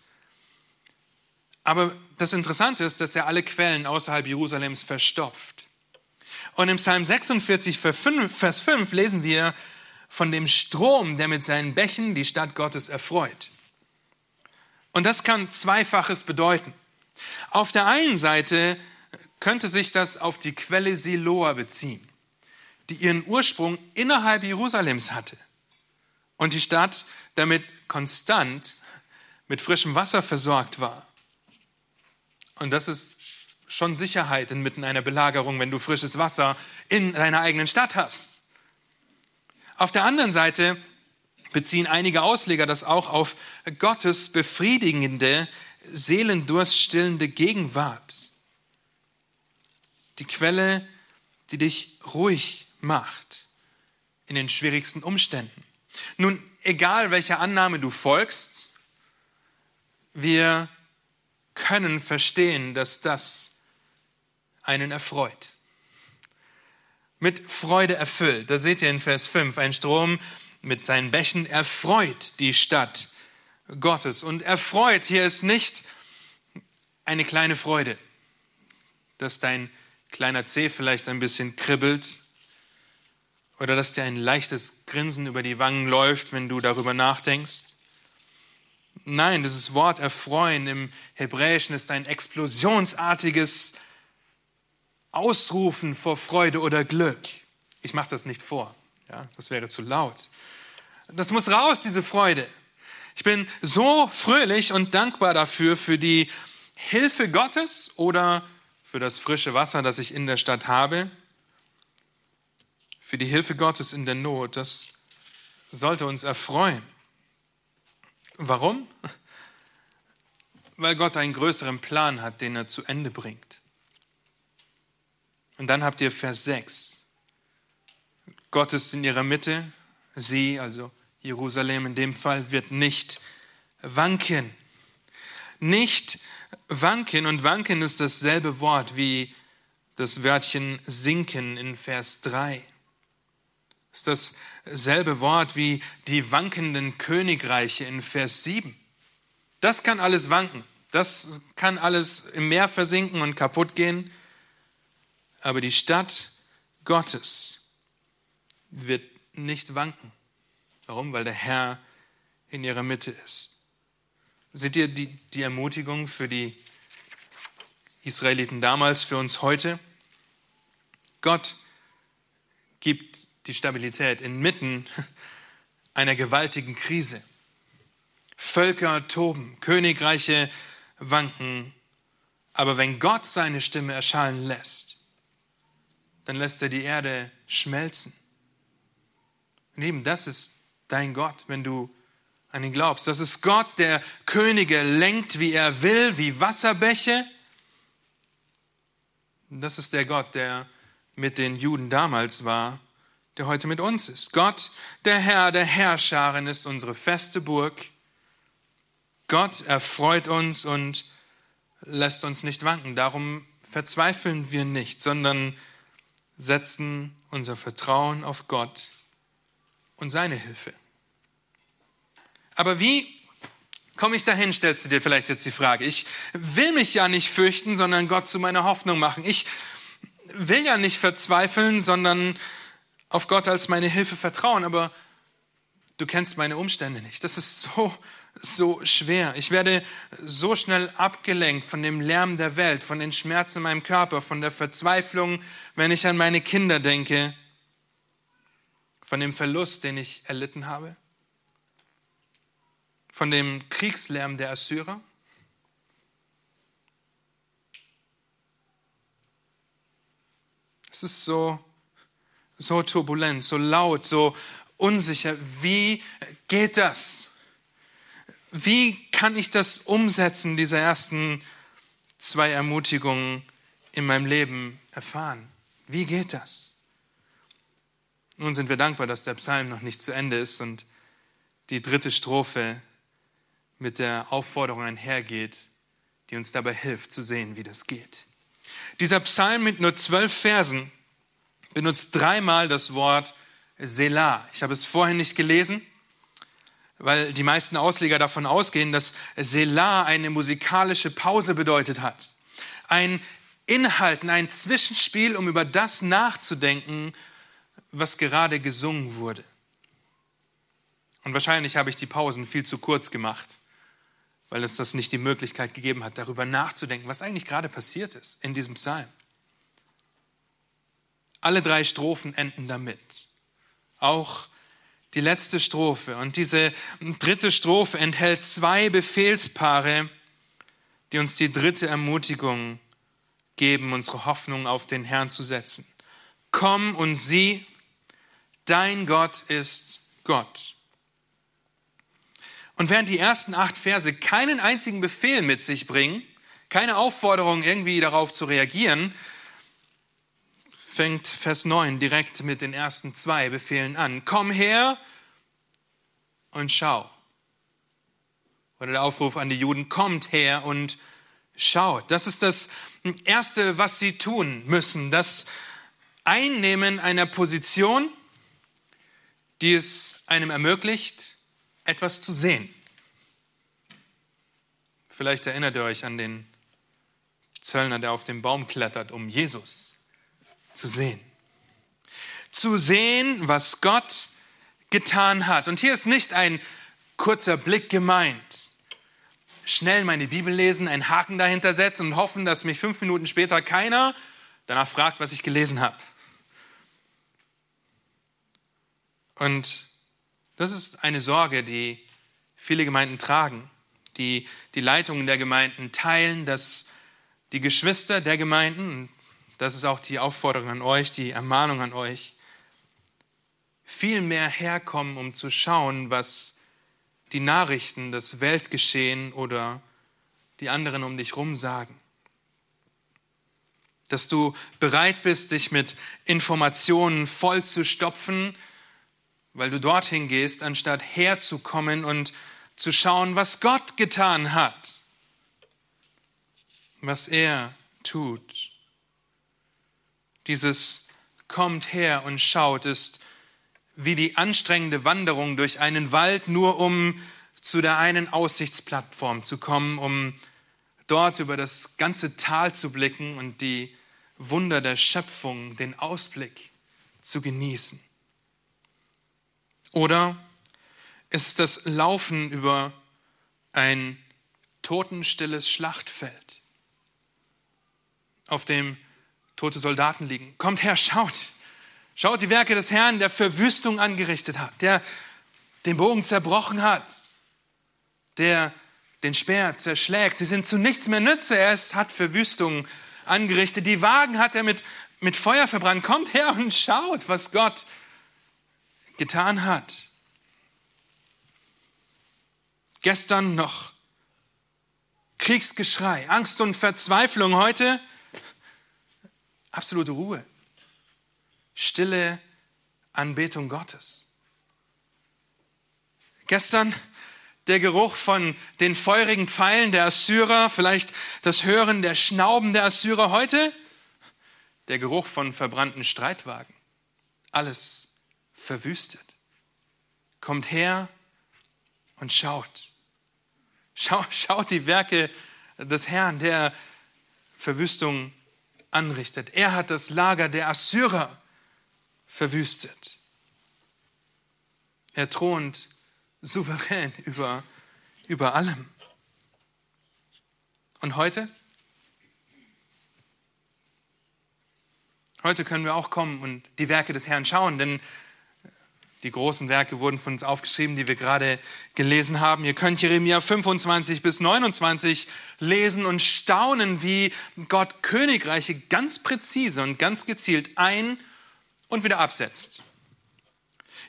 [1.64, 5.68] Aber das Interessante ist, dass er alle Quellen außerhalb Jerusalems verstopft.
[6.54, 9.54] Und im Psalm 46, Vers 5 lesen wir
[10.08, 13.52] von dem Strom, der mit seinen Bächen die Stadt Gottes erfreut.
[14.94, 16.74] Und das kann Zweifaches bedeuten.
[17.52, 18.78] Auf der einen Seite
[19.40, 22.08] könnte sich das auf die Quelle Siloa beziehen,
[22.90, 25.38] die ihren Ursprung innerhalb Jerusalems hatte
[26.38, 28.82] und die Stadt damit konstant
[29.48, 31.08] mit frischem Wasser versorgt war.
[32.56, 33.20] Und das ist
[33.68, 36.56] schon Sicherheit inmitten einer Belagerung, wenn du frisches Wasser
[36.88, 38.42] in deiner eigenen Stadt hast.
[39.78, 40.78] Auf der anderen Seite
[41.52, 43.36] beziehen einige Ausleger das auch auf
[43.80, 45.48] Gottes befriedigende,
[45.92, 48.16] seelendurststillende Gegenwart
[50.20, 50.88] die Quelle,
[51.52, 53.48] die dich ruhig macht
[54.28, 55.64] in den schwierigsten Umständen.
[56.18, 58.72] Nun, egal welcher Annahme du folgst,
[60.14, 60.70] wir
[61.54, 63.60] können verstehen, dass das
[64.62, 65.56] einen erfreut.
[67.20, 68.50] Mit Freude erfüllt.
[68.50, 70.20] Da seht ihr in Vers 5, ein Strom
[70.62, 73.10] mit seinen Bächen erfreut die Stadt
[73.80, 74.24] Gottes.
[74.24, 75.84] Und erfreut hier ist nicht
[77.06, 77.98] eine kleine Freude,
[79.18, 79.70] dass dein
[80.12, 82.20] kleiner Zeh vielleicht ein bisschen kribbelt
[83.60, 87.76] oder dass dir ein leichtes Grinsen über die Wangen läuft, wenn du darüber nachdenkst.
[89.04, 93.76] Nein, dieses Wort erfreuen im Hebräischen ist ein explosionsartiges
[95.12, 97.20] Ausrufen vor Freude oder Glück.
[97.82, 98.76] Ich mache das nicht vor,
[99.10, 100.30] ja, das wäre zu laut.
[101.08, 102.48] Das muss raus, diese Freude.
[103.16, 106.30] Ich bin so fröhlich und dankbar dafür, für die
[106.74, 108.46] Hilfe Gottes oder
[108.84, 111.10] für das frische Wasser, das ich in der Stadt habe,
[113.00, 114.58] für die Hilfe Gottes in der Not.
[114.58, 114.90] Das
[115.72, 116.84] sollte uns erfreuen.
[118.36, 118.88] Warum?
[120.78, 123.62] Weil Gott einen größeren Plan hat, den er zu Ende bringt.
[125.58, 127.02] Und dann habt ihr Vers 6.
[128.52, 129.72] Gott ist in ihrer Mitte.
[130.16, 130.92] Sie, also
[131.26, 133.20] Jerusalem in dem Fall, wird nicht
[133.82, 134.54] wanken.
[135.60, 136.20] Nicht
[136.68, 139.34] wanken und wanken ist dasselbe Wort wie
[139.96, 142.64] das Wörtchen sinken in Vers 3.
[143.94, 148.78] Ist dasselbe Wort wie die wankenden Königreiche in Vers 7.
[149.62, 150.64] Das kann alles wanken.
[150.92, 154.12] Das kann alles im Meer versinken und kaputt gehen.
[155.42, 156.32] Aber die Stadt
[156.84, 157.62] Gottes
[158.70, 160.12] wird nicht wanken.
[160.86, 161.14] Warum?
[161.14, 161.80] Weil der Herr
[162.50, 163.58] in ihrer Mitte ist.
[164.54, 166.58] Seht ihr die, die Ermutigung für die
[168.04, 169.80] Israeliten damals, für uns heute?
[171.22, 171.56] Gott
[172.80, 174.86] gibt die Stabilität inmitten
[175.94, 177.22] einer gewaltigen Krise.
[178.38, 180.50] Völker toben, Königreiche
[181.00, 181.74] wanken,
[182.54, 184.98] aber wenn Gott seine Stimme erschallen lässt,
[186.24, 188.14] dann lässt er die Erde schmelzen.
[189.76, 190.55] Und eben das ist
[190.88, 191.94] dein Gott, wenn du
[192.50, 193.08] an ihn glaubst.
[193.08, 197.26] Das ist Gott, der Könige lenkt, wie er will, wie Wasserbäche.
[199.50, 200.68] Das ist der Gott, der
[201.16, 202.80] mit den Juden damals war,
[203.38, 204.32] der heute mit uns ist.
[204.32, 204.72] Gott,
[205.04, 207.90] der Herr der Herrscharen, ist unsere feste Burg.
[209.28, 211.06] Gott erfreut uns und
[211.82, 212.96] lässt uns nicht wanken.
[212.96, 215.58] Darum verzweifeln wir nicht, sondern
[216.38, 218.95] setzen unser Vertrauen auf Gott
[219.98, 220.74] und seine Hilfe.
[222.56, 223.06] Aber wie
[223.96, 225.86] komme ich dahin, stellst du dir vielleicht jetzt die Frage.
[225.86, 229.24] Ich will mich ja nicht fürchten, sondern Gott zu meiner Hoffnung machen.
[229.26, 229.46] Ich
[230.26, 232.38] will ja nicht verzweifeln, sondern
[233.10, 234.66] auf Gott als meine Hilfe vertrauen.
[234.66, 234.92] Aber
[235.98, 237.24] du kennst meine Umstände nicht.
[237.24, 237.94] Das ist so,
[238.36, 239.34] so schwer.
[239.38, 239.84] Ich werde
[240.22, 244.42] so schnell abgelenkt von dem Lärm der Welt, von den Schmerzen in meinem Körper, von
[244.42, 245.40] der Verzweiflung,
[245.76, 247.34] wenn ich an meine Kinder denke,
[249.06, 250.98] von dem Verlust, den ich erlitten habe
[253.16, 255.00] von dem Kriegslärm der Assyrer?
[260.92, 261.64] Es ist so,
[262.58, 264.36] so turbulent, so laut, so
[264.76, 265.38] unsicher.
[265.62, 266.04] Wie
[266.50, 267.32] geht das?
[268.52, 271.42] Wie kann ich das umsetzen, diese ersten
[272.18, 273.44] zwei Ermutigungen
[273.94, 275.48] in meinem Leben erfahren?
[275.88, 276.75] Wie geht das?
[278.38, 280.86] Nun sind wir dankbar, dass der Psalm noch nicht zu Ende ist und
[281.70, 282.82] die dritte Strophe
[283.80, 285.58] mit der Aufforderung einhergeht,
[286.30, 288.18] die uns dabei hilft zu sehen, wie das geht.
[289.00, 290.92] Dieser Psalm mit nur zwölf Versen
[291.74, 293.36] benutzt dreimal das Wort
[293.78, 294.48] Selah.
[294.54, 295.86] Ich habe es vorhin nicht gelesen,
[296.98, 302.34] weil die meisten Ausleger davon ausgehen, dass Selah eine musikalische Pause bedeutet hat.
[302.88, 303.22] Ein
[303.66, 307.14] Inhalten, ein Zwischenspiel, um über das nachzudenken,
[308.00, 309.44] was gerade gesungen wurde.
[311.24, 313.58] Und wahrscheinlich habe ich die Pausen viel zu kurz gemacht
[314.50, 318.44] weil es das nicht die Möglichkeit gegeben hat, darüber nachzudenken, was eigentlich gerade passiert ist
[318.44, 319.08] in diesem Psalm.
[321.42, 323.00] Alle drei Strophen enden damit.
[324.00, 324.48] Auch
[325.14, 326.18] die letzte Strophe.
[326.18, 326.74] Und diese
[327.20, 330.10] dritte Strophe enthält zwei Befehlspaare,
[331.12, 332.80] die uns die dritte Ermutigung
[333.58, 335.86] geben, unsere Hoffnung auf den Herrn zu setzen.
[336.52, 337.66] Komm und sieh,
[338.66, 340.76] dein Gott ist Gott.
[342.76, 346.24] Und während die ersten acht Verse keinen einzigen Befehl mit sich bringen,
[346.70, 349.14] keine Aufforderung irgendwie darauf zu reagieren,
[350.78, 354.26] fängt Vers 9 direkt mit den ersten zwei Befehlen an.
[354.26, 354.98] Komm her
[356.52, 357.10] und schau.
[358.80, 360.98] Oder der Aufruf an die Juden, kommt her und
[361.56, 362.12] schaut.
[362.12, 362.70] Das ist das
[363.24, 365.12] Erste, was sie tun müssen.
[365.12, 365.46] Das
[366.24, 368.10] Einnehmen einer Position,
[369.62, 371.38] die es einem ermöglicht,
[371.84, 372.74] etwas zu sehen.
[375.08, 376.46] Vielleicht erinnert ihr euch an den
[377.62, 379.96] Zöllner, der auf den Baum klettert, um Jesus
[380.74, 381.20] zu sehen.
[382.52, 384.28] Zu sehen, was Gott
[384.90, 385.68] getan hat.
[385.68, 386.60] Und hier ist nicht ein
[387.18, 388.72] kurzer Blick gemeint.
[389.66, 393.62] Schnell meine Bibel lesen, einen Haken dahinter setzen und hoffen, dass mich fünf Minuten später
[393.62, 394.14] keiner
[394.68, 395.98] danach fragt, was ich gelesen habe.
[399.36, 399.88] Und
[400.56, 402.00] das ist eine Sorge, die
[402.56, 403.70] viele Gemeinden tragen,
[404.18, 406.90] die die Leitungen der Gemeinden teilen, dass
[407.52, 409.10] die Geschwister der Gemeinden,
[409.58, 412.36] das ist auch die Aufforderung an euch, die Ermahnung an euch,
[413.84, 416.62] viel mehr herkommen, um zu schauen, was
[417.32, 419.82] die Nachrichten, das Weltgeschehen oder
[420.60, 421.96] die anderen um dich herum sagen.
[424.10, 425.96] Dass du bereit bist, dich mit
[426.26, 428.56] Informationen voll zu stopfen,
[429.56, 432.34] weil du dorthin gehst, anstatt herzukommen und
[432.76, 435.00] zu schauen, was Gott getan hat,
[437.02, 438.72] was er tut.
[440.48, 441.08] Dieses
[441.48, 443.24] kommt her und schaut ist
[443.96, 447.20] wie die anstrengende Wanderung durch einen Wald, nur um
[447.62, 450.34] zu der einen Aussichtsplattform zu kommen, um
[451.08, 453.96] dort über das ganze Tal zu blicken und die
[454.38, 456.72] Wunder der Schöpfung, den Ausblick
[457.22, 458.04] zu genießen.
[459.96, 460.36] Oder
[461.30, 462.92] es ist das Laufen über
[463.72, 464.22] ein
[464.82, 466.60] totenstilles Schlachtfeld,
[468.48, 468.98] auf dem
[469.56, 470.54] tote Soldaten liegen.
[470.58, 471.48] Kommt her, schaut.
[472.14, 475.02] Schaut die Werke des Herrn, der Verwüstung angerichtet hat, der
[475.86, 477.16] den Bogen zerbrochen hat,
[478.36, 478.74] der
[479.24, 480.38] den Speer zerschlägt.
[480.38, 481.58] Sie sind zu nichts mehr Nütze.
[481.58, 482.86] Er hat Verwüstung
[483.24, 483.88] angerichtet.
[483.88, 484.84] Die Wagen hat er mit,
[485.22, 486.04] mit Feuer verbrannt.
[486.04, 487.86] Kommt her und schaut, was Gott
[489.18, 490.08] getan hat.
[493.02, 493.94] Gestern noch
[495.38, 497.56] Kriegsgeschrei, Angst und Verzweiflung.
[497.56, 498.00] Heute
[499.72, 500.44] absolute Ruhe,
[501.74, 502.40] stille
[503.14, 504.28] Anbetung Gottes.
[506.48, 506.96] Gestern
[507.68, 513.32] der Geruch von den feurigen Pfeilen der Assyrer, vielleicht das Hören der Schnauben der Assyrer.
[513.32, 513.74] Heute
[514.88, 516.74] der Geruch von verbrannten Streitwagen.
[517.52, 518.15] Alles
[518.56, 519.36] verwüstet.
[520.42, 521.08] Kommt her
[522.16, 522.90] und schaut.
[523.94, 525.30] Schaut, schaut die Werke
[525.78, 526.74] des Herrn, der
[527.56, 528.34] Verwüstung
[528.92, 529.54] anrichtet.
[529.54, 531.42] Er hat das Lager der Assyrer
[532.26, 533.20] verwüstet.
[535.14, 535.90] Er thront
[536.42, 537.64] souverän über,
[538.28, 538.90] über allem.
[541.02, 541.50] Und heute?
[545.44, 548.02] Heute können wir auch kommen und die Werke des Herrn schauen, denn
[549.24, 551.60] die großen Werke wurden von uns aufgeschrieben, die wir gerade
[551.96, 552.64] gelesen haben.
[552.66, 555.28] Ihr könnt Jeremia 25 bis 29
[555.60, 557.34] lesen und staunen, wie
[557.68, 561.18] Gott Königreiche ganz präzise und ganz gezielt ein-
[561.88, 562.84] und wieder absetzt.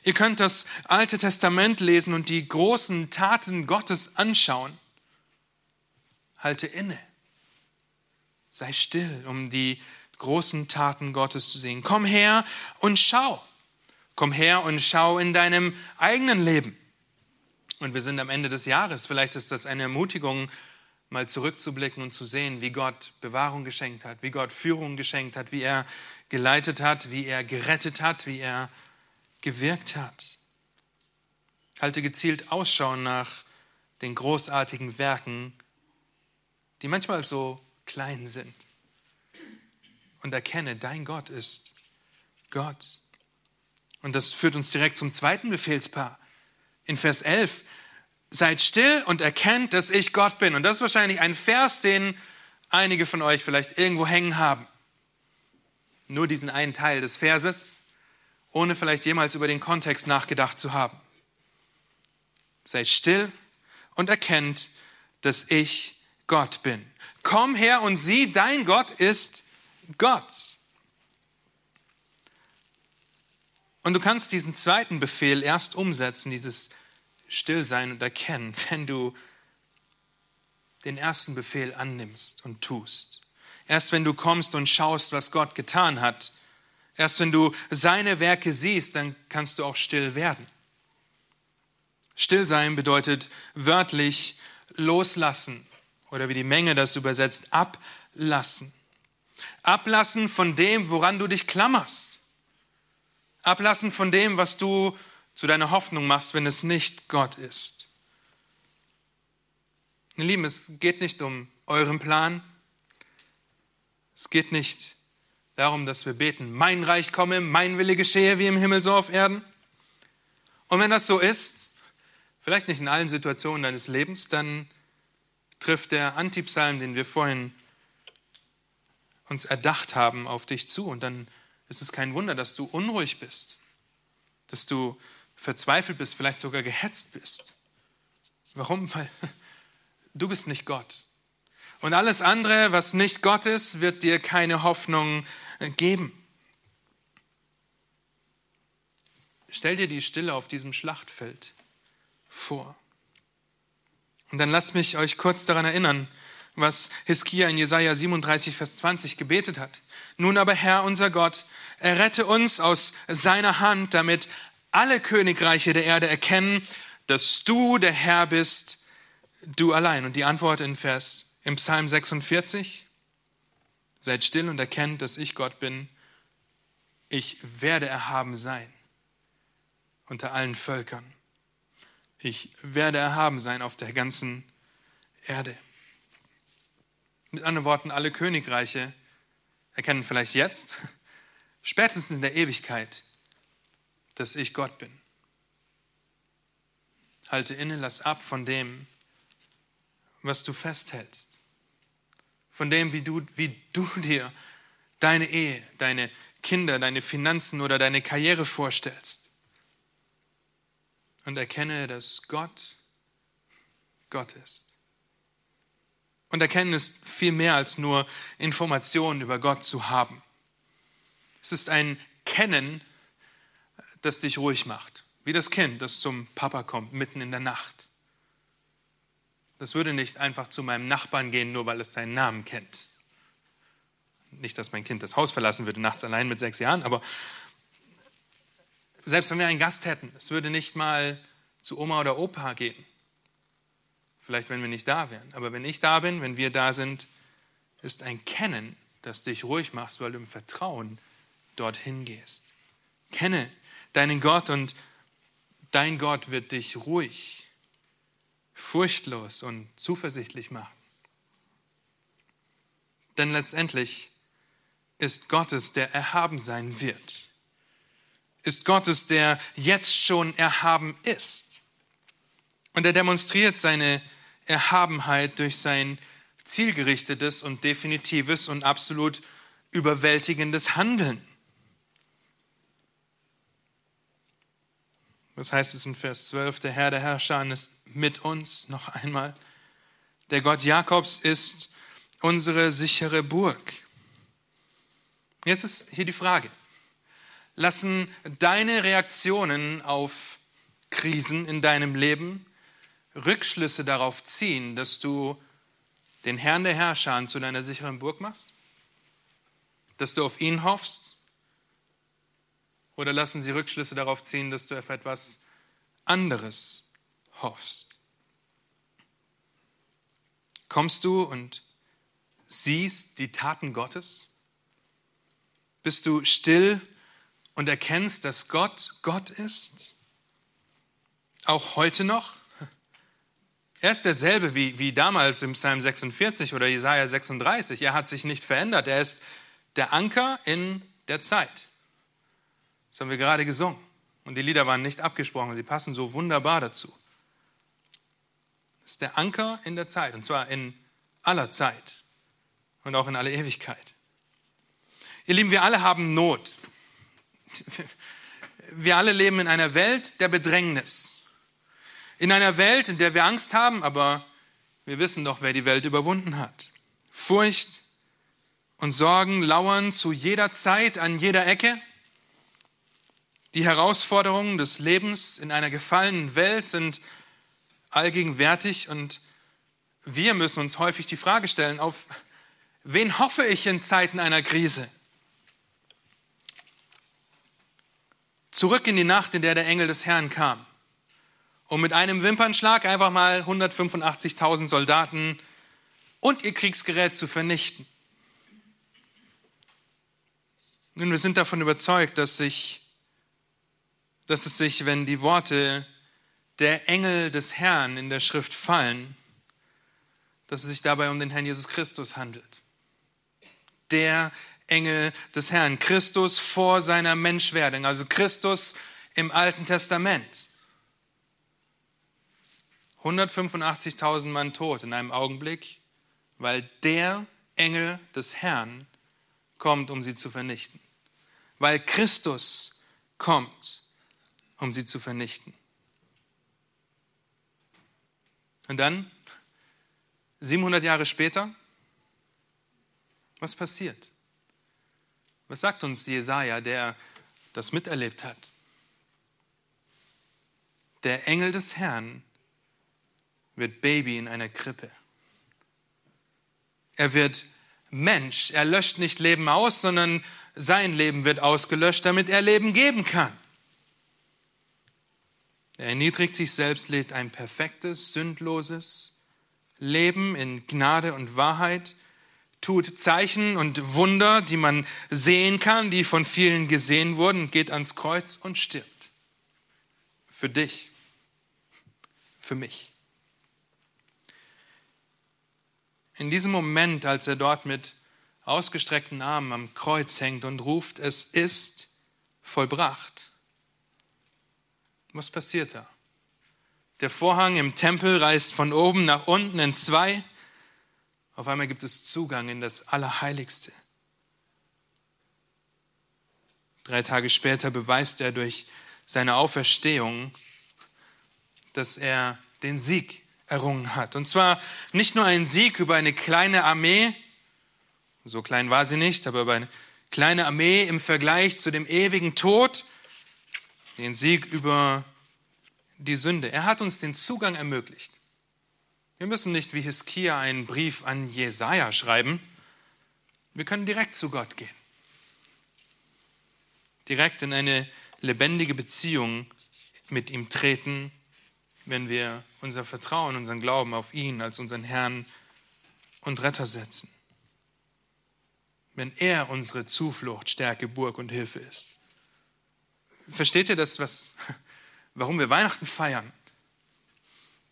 [0.03, 4.77] Ihr könnt das Alte Testament lesen und die großen Taten Gottes anschauen.
[6.37, 6.97] Halte inne.
[8.51, 9.81] Sei still, um die
[10.17, 11.83] großen Taten Gottes zu sehen.
[11.83, 12.45] Komm her
[12.79, 13.43] und schau.
[14.17, 16.75] Komm her und schau in deinem eigenen Leben.
[17.79, 19.05] Und wir sind am Ende des Jahres.
[19.05, 20.49] Vielleicht ist das eine Ermutigung,
[21.11, 25.51] mal zurückzublicken und zu sehen, wie Gott Bewahrung geschenkt hat, wie Gott Führung geschenkt hat,
[25.51, 25.85] wie er
[26.29, 28.69] geleitet hat, wie er gerettet hat, wie er
[29.41, 30.39] gewirkt hat.
[31.79, 33.43] Halte gezielt Ausschau nach
[34.01, 35.53] den großartigen Werken,
[36.81, 38.55] die manchmal so klein sind.
[40.23, 41.75] Und erkenne, dein Gott ist
[42.49, 42.99] Gott.
[44.07, 46.17] Und das führt uns direkt zum zweiten Befehlspaar.
[46.85, 47.65] In Vers 11,
[48.29, 50.55] seid still und erkennt, dass ich Gott bin.
[50.55, 52.17] Und das ist wahrscheinlich ein Vers, den
[52.69, 54.65] einige von euch vielleicht irgendwo hängen haben.
[56.07, 57.79] Nur diesen einen Teil des Verses,
[58.51, 60.97] ohne vielleicht jemals über den Kontext nachgedacht zu haben.
[62.63, 63.29] Seid still
[63.95, 64.69] und erkennt,
[65.19, 65.97] dass ich
[66.27, 66.89] Gott bin.
[67.23, 69.43] Komm her und sieh, dein Gott ist
[69.97, 70.56] Gott.
[73.87, 76.71] Und du kannst diesen zweiten Befehl erst umsetzen, dieses
[77.29, 79.13] Stillsein und Erkennen, wenn du
[80.83, 83.21] den ersten Befehl annimmst und tust.
[83.65, 86.33] Erst wenn du kommst und schaust, was Gott getan hat,
[86.97, 90.45] erst wenn du seine Werke siehst, dann kannst du auch still werden.
[92.13, 94.37] Stillsein bedeutet wörtlich
[94.75, 95.65] loslassen
[96.11, 98.73] oder wie die Menge das übersetzt, ablassen.
[99.63, 102.16] Ablassen von dem, woran du dich klammerst.
[103.43, 104.97] Ablassen von dem, was du
[105.33, 107.87] zu deiner Hoffnung machst, wenn es nicht Gott ist.
[110.15, 112.41] Meine Lieben, es geht nicht um euren Plan.
[114.15, 114.95] Es geht nicht
[115.55, 119.11] darum, dass wir beten, mein Reich komme, mein Wille geschehe wie im Himmel so auf
[119.11, 119.43] Erden.
[120.69, 121.71] Und wenn das so ist,
[122.41, 124.67] vielleicht nicht in allen Situationen deines Lebens, dann
[125.59, 127.53] trifft der Antipsalm, den wir vorhin
[129.29, 131.27] uns erdacht haben, auf dich zu und dann
[131.69, 133.57] ist es kein Wunder, dass du unruhig bist,
[134.47, 134.99] dass du
[135.35, 137.55] verzweifelt bist, vielleicht sogar gehetzt bist.
[138.53, 138.93] Warum?
[138.93, 139.09] Weil
[140.13, 141.05] du bist nicht Gott.
[141.81, 145.25] Und alles andere, was nicht Gott ist, wird dir keine Hoffnung
[145.75, 146.11] geben.
[149.49, 151.53] Stell dir die Stille auf diesem Schlachtfeld
[152.27, 152.75] vor.
[154.31, 156.07] Und dann lasst mich euch kurz daran erinnern,
[156.57, 159.81] was Hiskia in Jesaja 37, Vers 20 gebetet hat.
[160.17, 161.45] Nun aber, Herr, unser Gott,
[161.79, 164.27] errette uns aus seiner Hand, damit
[164.71, 166.67] alle Königreiche der Erde erkennen,
[167.05, 168.85] dass du der Herr bist,
[169.55, 170.05] du allein.
[170.05, 172.85] Und die Antwort in Vers im Psalm 46,
[173.99, 175.87] seid still und erkennt, dass ich Gott bin.
[177.09, 178.71] Ich werde erhaben sein
[180.07, 181.05] unter allen Völkern.
[182.19, 184.43] Ich werde erhaben sein auf der ganzen
[185.23, 185.55] Erde.
[187.37, 188.91] Mit anderen Worten, alle Königreiche
[189.75, 190.73] erkennen vielleicht jetzt,
[191.61, 193.03] spätestens in der Ewigkeit,
[194.15, 194.91] dass ich Gott bin.
[197.27, 198.87] Halte inne, lass ab von dem,
[200.23, 201.43] was du festhältst.
[202.49, 204.33] Von dem, wie du, wie du dir
[204.99, 206.09] deine Ehe, deine
[206.41, 209.29] Kinder, deine Finanzen oder deine Karriere vorstellst.
[211.25, 212.77] Und erkenne, dass Gott
[214.09, 214.66] Gott ist.
[216.29, 218.05] Und erkennen ist viel mehr als nur
[218.37, 220.21] Informationen über Gott zu haben.
[221.41, 222.81] Es ist ein Kennen,
[224.01, 225.05] das dich ruhig macht.
[225.23, 227.89] Wie das Kind, das zum Papa kommt, mitten in der Nacht.
[229.57, 232.87] Das würde nicht einfach zu meinem Nachbarn gehen, nur weil es seinen Namen kennt.
[234.31, 237.01] Nicht, dass mein Kind das Haus verlassen würde, nachts allein mit sechs Jahren, aber
[239.05, 241.17] selbst wenn wir einen Gast hätten, es würde nicht mal
[241.61, 242.75] zu Oma oder Opa gehen.
[244.27, 245.33] Vielleicht, wenn wir nicht da wären.
[245.35, 247.07] Aber wenn ich da bin, wenn wir da sind,
[247.81, 250.99] ist ein Kennen, das dich ruhig macht, weil du im Vertrauen
[251.55, 252.43] dorthin gehst.
[253.09, 253.49] Kenne
[253.93, 254.75] deinen Gott und
[255.71, 257.47] dein Gott wird dich ruhig,
[258.53, 260.75] furchtlos und zuversichtlich machen.
[263.17, 264.11] Denn letztendlich
[264.97, 267.29] ist Gottes, der erhaben sein wird.
[268.43, 271.61] Ist Gottes, der jetzt schon erhaben ist.
[272.73, 274.01] Und er demonstriert seine
[274.47, 275.99] Erhabenheit durch sein
[276.43, 279.21] zielgerichtetes und definitives und absolut
[279.71, 281.21] überwältigendes Handeln.
[285.35, 286.61] Was heißt es in Vers 12?
[286.61, 289.35] Der Herr der Herrscher ist mit uns, noch einmal.
[290.31, 291.69] Der Gott Jakobs ist
[292.21, 293.73] unsere sichere Burg.
[295.45, 296.49] Jetzt ist hier die Frage.
[297.55, 300.39] Lassen deine Reaktionen auf
[300.89, 302.46] Krisen in deinem Leben
[303.25, 305.41] Rückschlüsse darauf ziehen, dass du
[306.25, 308.49] den Herrn der Herrscher zu deiner sicheren Burg machst?
[309.97, 311.17] Dass du auf ihn hoffst?
[312.95, 315.43] Oder lassen sie Rückschlüsse darauf ziehen, dass du auf etwas
[316.05, 316.91] anderes
[317.41, 317.97] hoffst?
[320.69, 321.63] Kommst du und
[322.45, 324.27] siehst die Taten Gottes?
[325.83, 326.81] Bist du still
[327.55, 329.95] und erkennst, dass Gott Gott ist?
[331.45, 332.35] Auch heute noch?
[333.87, 337.81] Er ist derselbe wie, wie damals im Psalm 46 oder Jesaja 36.
[337.81, 338.85] Er hat sich nicht verändert.
[338.89, 339.23] Er ist
[339.77, 341.69] der Anker in der Zeit.
[342.91, 343.79] Das haben wir gerade gesungen.
[344.25, 345.55] Und die Lieder waren nicht abgesprochen.
[345.55, 346.93] Sie passen so wunderbar dazu.
[348.83, 350.15] Das ist der Anker in der Zeit.
[350.15, 350.73] Und zwar in
[351.23, 352.03] aller Zeit
[352.83, 353.93] und auch in aller Ewigkeit.
[355.27, 356.57] Ihr Lieben, wir alle haben Not.
[358.71, 361.16] Wir alle leben in einer Welt der Bedrängnis.
[362.19, 364.25] In einer Welt, in der wir Angst haben, aber
[364.85, 366.69] wir wissen doch, wer die Welt überwunden hat.
[367.11, 367.83] Furcht
[368.77, 371.79] und Sorgen lauern zu jeder Zeit, an jeder Ecke.
[373.53, 377.01] Die Herausforderungen des Lebens in einer gefallenen Welt sind
[377.89, 379.21] allgegenwärtig und
[380.03, 382.07] wir müssen uns häufig die Frage stellen, auf
[382.83, 384.87] wen hoffe ich in Zeiten einer Krise?
[388.51, 390.66] Zurück in die Nacht, in der der Engel des Herrn kam
[391.67, 395.37] und mit einem Wimpernschlag einfach mal 185.000 Soldaten
[396.19, 397.85] und ihr Kriegsgerät zu vernichten.
[400.95, 402.81] Nun, wir sind davon überzeugt, dass, sich,
[404.25, 405.85] dass es sich, wenn die Worte
[406.59, 409.15] der Engel des Herrn in der Schrift fallen,
[410.47, 412.63] dass es sich dabei um den Herrn Jesus Christus handelt.
[413.91, 414.31] Der
[414.65, 418.75] Engel des Herrn, Christus vor seiner Menschwerdung, also Christus
[419.13, 420.46] im Alten Testament.
[423.07, 425.79] 185.000 Mann tot in einem Augenblick,
[426.37, 428.87] weil der Engel des Herrn
[429.57, 430.79] kommt, um sie zu vernichten.
[431.59, 432.81] Weil Christus
[433.17, 433.83] kommt,
[434.57, 435.53] um sie zu vernichten.
[438.67, 439.09] Und dann,
[440.41, 441.53] 700 Jahre später,
[443.39, 444.11] was passiert?
[445.47, 446.95] Was sagt uns Jesaja, der
[447.53, 448.37] das miterlebt hat?
[451.03, 452.23] Der Engel des Herrn
[453.57, 454.89] wird Baby in einer Krippe.
[456.95, 457.45] Er wird
[457.89, 458.51] Mensch.
[458.51, 460.23] Er löscht nicht Leben aus, sondern
[460.55, 463.31] sein Leben wird ausgelöscht, damit er Leben geben kann.
[465.77, 469.21] Er erniedrigt sich selbst, lebt ein perfektes, sündloses
[469.77, 471.95] Leben in Gnade und Wahrheit,
[472.61, 477.95] tut Zeichen und Wunder, die man sehen kann, die von vielen gesehen wurden, geht ans
[477.95, 478.87] Kreuz und stirbt.
[480.27, 480.89] Für dich,
[482.39, 482.91] für mich.
[486.17, 487.95] In diesem Moment, als er dort mit
[488.43, 491.89] ausgestreckten Armen am Kreuz hängt und ruft, es ist
[492.41, 493.31] vollbracht.
[495.13, 495.87] Was passiert da?
[497.01, 500.23] Der Vorhang im Tempel reißt von oben nach unten in zwei.
[501.35, 503.71] Auf einmal gibt es Zugang in das Allerheiligste.
[506.83, 508.65] Drei Tage später beweist er durch
[509.05, 510.33] seine Auferstehung,
[511.73, 514.15] dass er den Sieg errungen hat.
[514.15, 517.13] Und zwar nicht nur ein Sieg über eine kleine Armee,
[518.25, 519.67] so klein war sie nicht, aber über eine
[520.11, 522.83] kleine Armee im Vergleich zu dem ewigen Tod,
[523.97, 525.05] den Sieg über
[525.97, 526.51] die Sünde.
[526.51, 528.11] Er hat uns den Zugang ermöglicht.
[529.17, 532.39] Wir müssen nicht wie Hiskia einen Brief an Jesaja schreiben.
[533.53, 534.69] Wir können direkt zu Gott gehen.
[537.09, 537.87] Direkt in eine
[538.21, 539.47] lebendige Beziehung
[540.09, 541.11] mit ihm treten,
[541.85, 545.25] wenn wir unser Vertrauen, unseren Glauben auf ihn als unseren Herrn
[546.21, 547.09] und Retter setzen.
[548.93, 551.87] Wenn er unsere Zuflucht, Stärke, Burg und Hilfe ist.
[553.29, 554.33] Versteht ihr das, was,
[555.13, 556.31] warum wir Weihnachten feiern?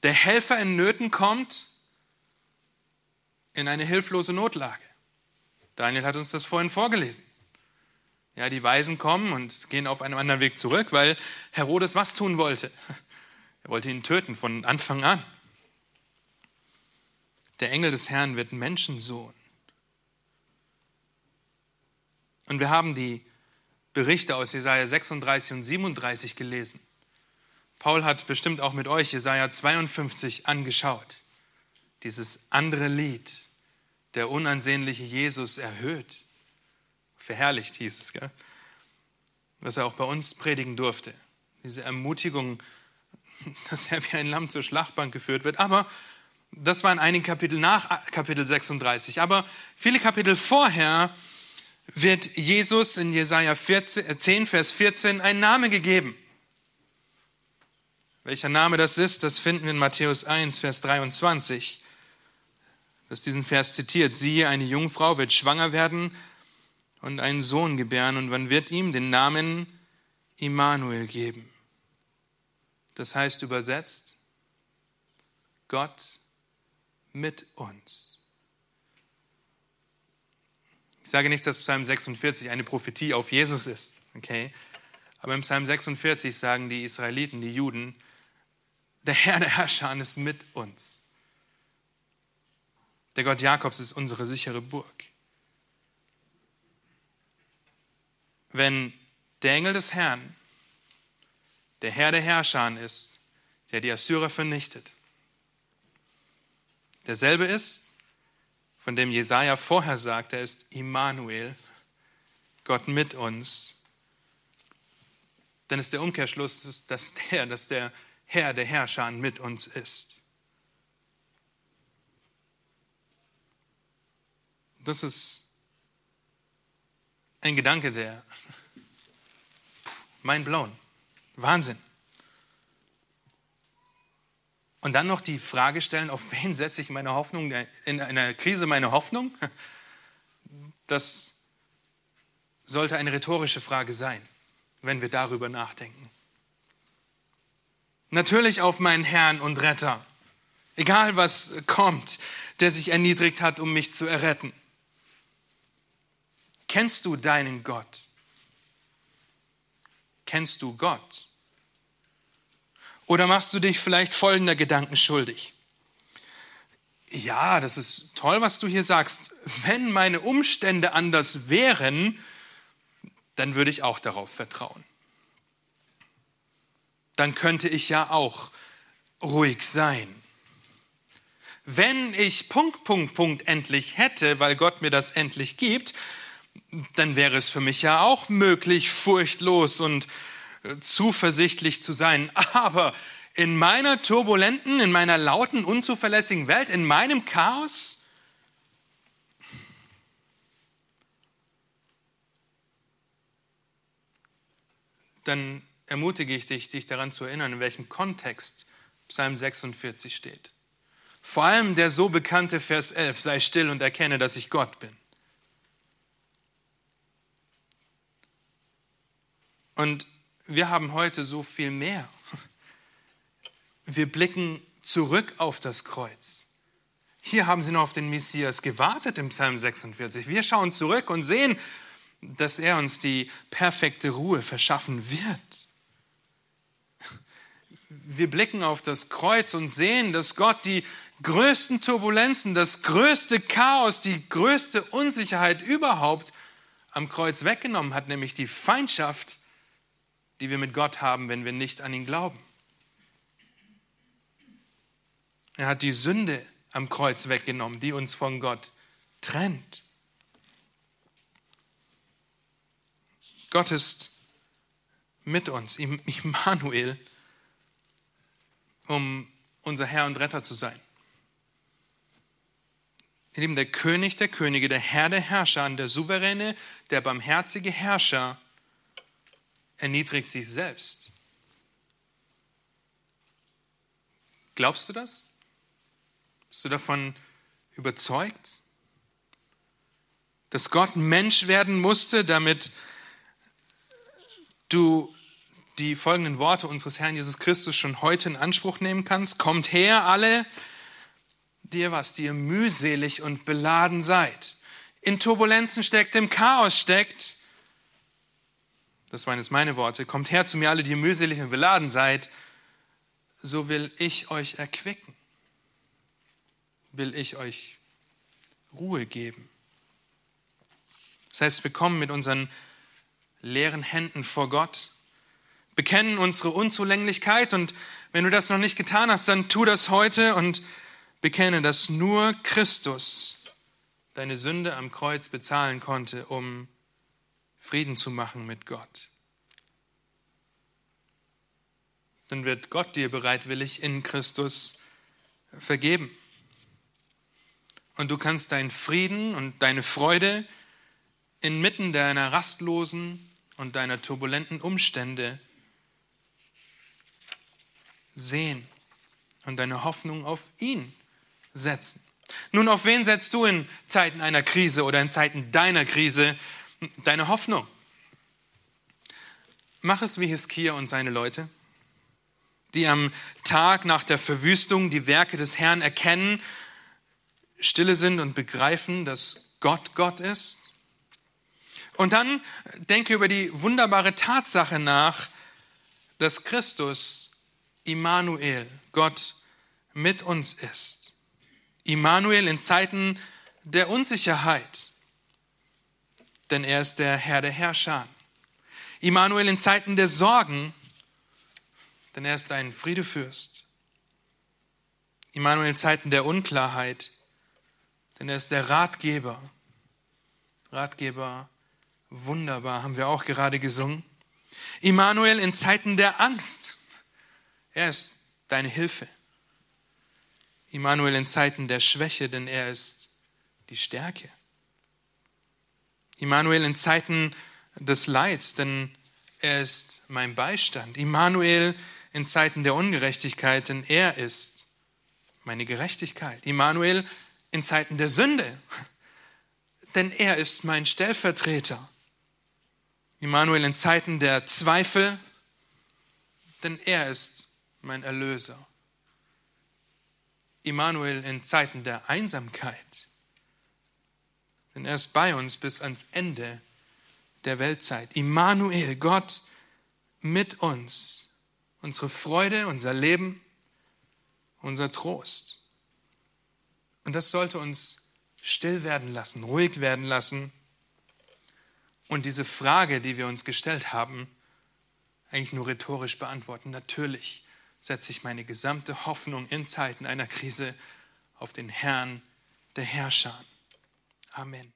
[0.03, 1.65] Der Helfer in Nöten kommt
[3.53, 4.83] in eine hilflose Notlage.
[5.75, 7.23] Daniel hat uns das vorhin vorgelesen.
[8.35, 11.15] Ja, die Weisen kommen und gehen auf einem anderen Weg zurück, weil
[11.51, 12.69] Herodes was tun wollte.
[13.65, 15.25] Er wollte ihn töten von Anfang an.
[17.61, 19.33] Der Engel des Herrn wird Menschensohn.
[22.45, 23.25] Und wir haben die
[23.93, 26.79] Berichte aus Jesaja 36 und 37 gelesen.
[27.79, 31.23] Paul hat bestimmt auch mit euch Jesaja 52 angeschaut.
[32.03, 33.47] Dieses andere Lied,
[34.13, 36.23] der unansehnliche Jesus erhöht,
[37.17, 38.29] verherrlicht hieß es, gell?
[39.59, 41.15] was er auch bei uns predigen durfte.
[41.63, 42.61] Diese Ermutigung,
[43.69, 45.59] dass er wie ein Lamm zur Schlachtbank geführt wird.
[45.59, 45.85] Aber
[46.51, 49.21] das waren einige Kapitel nach Kapitel 36.
[49.21, 51.13] Aber viele Kapitel vorher
[51.93, 56.17] wird Jesus in Jesaja 14, 10, äh, Vers 14 ein Name gegeben.
[58.23, 61.81] Welcher Name das ist, das finden wir in Matthäus 1, Vers 23.
[63.07, 64.15] Das diesen Vers zitiert.
[64.15, 66.15] Siehe, eine Jungfrau wird schwanger werden
[67.01, 69.67] und einen Sohn gebären und man wird ihm den Namen
[70.37, 71.47] Immanuel geben.
[72.95, 74.17] Das heißt übersetzt,
[75.67, 76.19] Gott
[77.13, 78.21] mit uns.
[81.03, 84.51] Ich sage nicht, dass Psalm 46 eine Prophetie auf Jesus ist, okay?
[85.19, 87.95] Aber im Psalm 46 sagen die Israeliten, die Juden,
[89.03, 91.09] der Herr der Herrscher ist mit uns.
[93.15, 95.05] Der Gott Jakobs ist unsere sichere Burg.
[98.51, 98.93] Wenn
[99.41, 100.35] der Engel des Herrn,
[101.81, 103.19] der Herr der Herrscher ist,
[103.71, 104.91] der die Assyrer vernichtet,
[107.07, 107.95] derselbe ist,
[108.77, 111.55] von dem Jesaja vorher sagt, er ist Immanuel,
[112.63, 113.81] Gott mit uns,
[115.67, 117.91] dann ist der Umkehrschluss, dass der, dass der
[118.25, 120.21] Herr der Herrscher mit uns ist.
[124.79, 125.49] Das ist
[127.41, 128.23] ein Gedanke, der
[130.21, 130.71] mein blown.
[131.35, 131.77] Wahnsinn.
[134.81, 137.51] Und dann noch die Frage stellen, auf wen setze ich meine Hoffnung,
[137.85, 139.35] in einer Krise meine Hoffnung?
[140.87, 141.33] Das
[142.65, 144.21] sollte eine rhetorische Frage sein,
[144.83, 146.09] wenn wir darüber nachdenken.
[148.11, 150.05] Natürlich auf meinen Herrn und Retter,
[150.75, 152.19] egal was kommt,
[152.59, 154.53] der sich erniedrigt hat, um mich zu erretten.
[156.67, 158.05] Kennst du deinen Gott?
[160.25, 161.24] Kennst du Gott?
[163.07, 165.53] Oder machst du dich vielleicht folgender Gedanken schuldig?
[167.09, 169.31] Ja, das ist toll, was du hier sagst.
[169.63, 172.19] Wenn meine Umstände anders wären,
[173.35, 174.83] dann würde ich auch darauf vertrauen.
[177.15, 178.51] Dann könnte ich ja auch
[179.21, 180.13] ruhig sein.
[181.63, 185.93] Wenn ich Punkt, Punkt, Punkt endlich hätte, weil Gott mir das endlich gibt,
[186.95, 190.07] dann wäre es für mich ja auch möglich, furchtlos und
[190.79, 192.31] zuversichtlich zu sein.
[192.53, 192.93] Aber
[193.33, 198.03] in meiner turbulenten, in meiner lauten, unzuverlässigen Welt, in meinem Chaos,
[205.25, 208.65] dann ermutige ich dich, dich daran zu erinnern, in welchem Kontext
[209.07, 210.51] Psalm 46 steht.
[211.21, 214.95] Vor allem der so bekannte Vers 11, sei still und erkenne, dass ich Gott bin.
[219.75, 220.07] Und
[220.47, 222.07] wir haben heute so viel mehr.
[223.85, 226.47] Wir blicken zurück auf das Kreuz.
[227.21, 230.27] Hier haben sie noch auf den Messias gewartet im Psalm 46.
[230.27, 231.57] Wir schauen zurück und sehen,
[232.21, 235.67] dass er uns die perfekte Ruhe verschaffen wird.
[237.89, 240.83] Wir blicken auf das Kreuz und sehen, dass Gott die
[241.23, 246.31] größten Turbulenzen, das größte Chaos, die größte Unsicherheit überhaupt
[246.91, 249.39] am Kreuz weggenommen hat, nämlich die Feindschaft
[250.39, 252.39] die wir mit Gott haben, wenn wir nicht an ihn glauben.
[255.57, 258.71] Er hat die Sünde am Kreuz weggenommen, die uns von Gott
[259.21, 259.83] trennt.
[263.49, 264.11] Gott ist
[265.23, 266.99] mit uns, Immanuel,
[268.87, 269.31] um
[269.61, 270.79] unser Herr und Retter zu sein.
[273.33, 276.55] In dem der König der Könige, der Herr der Herrscher, der souveräne,
[276.89, 278.39] der barmherzige Herrscher
[279.77, 281.11] erniedrigt sich selbst.
[284.55, 285.31] Glaubst du das?
[286.49, 287.15] Bist du davon
[287.73, 288.63] überzeugt?
[290.49, 292.71] Dass Gott Mensch werden musste, damit
[294.69, 295.13] du
[295.77, 299.37] die folgenden Worte unseres Herrn Jesus Christus schon heute in Anspruch nehmen kannst.
[299.39, 300.45] Kommt her, alle,
[301.63, 304.55] die ihr was, die ihr mühselig und beladen seid,
[305.01, 307.34] in Turbulenzen steckt, im Chaos steckt.
[309.11, 310.05] Das waren jetzt meine Worte.
[310.05, 312.29] Kommt her zu mir, alle, die ihr mühselig und beladen seid,
[313.41, 315.13] so will ich euch erquicken,
[316.91, 317.77] will ich euch
[318.73, 319.49] Ruhe geben.
[321.29, 322.49] Das heißt, wir kommen mit unseren
[323.41, 324.91] leeren Händen vor Gott,
[325.75, 327.73] bekennen unsere Unzulänglichkeit und
[328.11, 330.61] wenn du das noch nicht getan hast, dann tu das heute und
[331.21, 333.37] bekenne, dass nur Christus
[334.13, 336.69] deine Sünde am Kreuz bezahlen konnte, um
[337.65, 339.09] Frieden zu machen mit Gott.
[342.27, 344.83] Dann wird Gott dir bereitwillig in Christus
[345.57, 346.15] vergeben.
[347.95, 350.45] Und du kannst deinen Frieden und deine Freude
[351.41, 355.39] inmitten deiner rastlosen und deiner turbulenten Umstände
[358.13, 358.67] sehen
[359.45, 360.93] und deine Hoffnung auf ihn
[361.55, 362.05] setzen.
[362.51, 366.37] Nun, auf wen setzt du in Zeiten einer Krise oder in Zeiten deiner Krise
[367.03, 367.67] deine Hoffnung?
[369.81, 371.47] Mach es wie Hiskia und seine Leute,
[372.73, 373.11] die am
[373.43, 376.41] Tag nach der Verwüstung die Werke des Herrn erkennen,
[377.59, 380.65] stille sind und begreifen, dass Gott Gott ist
[381.97, 382.41] und dann
[382.89, 385.27] denke über die wunderbare Tatsache nach,
[386.17, 387.31] dass Christus
[387.83, 389.35] Immanuel, Gott
[389.93, 391.13] mit uns ist.
[391.83, 393.19] Immanuel in Zeiten
[393.63, 394.89] der Unsicherheit,
[396.49, 398.07] denn er ist der Herr der Herrscher.
[398.99, 400.73] Immanuel in Zeiten der Sorgen,
[402.15, 403.65] denn er ist ein Friedefürst.
[405.33, 407.11] Immanuel in Zeiten der Unklarheit,
[408.19, 409.41] denn er ist der Ratgeber.
[410.71, 411.49] Ratgeber
[412.09, 414.03] Wunderbar, haben wir auch gerade gesungen.
[414.79, 416.77] Immanuel in Zeiten der Angst.
[417.73, 419.07] Er ist deine Hilfe.
[420.69, 423.09] Immanuel in Zeiten der Schwäche, denn er ist
[423.69, 424.29] die Stärke.
[426.17, 427.35] Immanuel in Zeiten
[427.75, 428.95] des Leids, denn
[429.39, 430.97] er ist mein Beistand.
[430.97, 431.75] Immanuel
[432.13, 434.65] in Zeiten der Ungerechtigkeit, denn er ist
[435.43, 436.45] meine Gerechtigkeit.
[436.45, 437.05] Immanuel
[437.51, 438.57] in Zeiten der Sünde,
[439.93, 441.89] denn er ist mein Stellvertreter.
[443.19, 445.19] Immanuel in Zeiten der Zweifel,
[446.63, 447.47] denn er ist
[447.81, 448.67] mein Erlöser.
[450.63, 453.04] Immanuel in Zeiten der Einsamkeit,
[454.75, 456.61] denn er ist bei uns bis ans Ende
[457.45, 458.15] der Weltzeit.
[458.15, 459.41] Immanuel, Gott
[460.21, 461.31] mit uns,
[461.81, 463.41] unsere Freude, unser Leben,
[464.61, 465.63] unser Trost.
[467.05, 468.09] Und das sollte uns
[468.41, 470.51] still werden lassen, ruhig werden lassen
[472.07, 474.27] und diese Frage, die wir uns gestellt haben,
[475.31, 476.69] eigentlich nur rhetorisch beantworten.
[476.69, 477.43] Natürlich
[477.81, 480.75] setze ich meine gesamte Hoffnung in Zeiten einer Krise
[481.35, 482.21] auf den Herrn
[482.75, 483.43] der Herrscher.
[484.37, 484.74] Amen.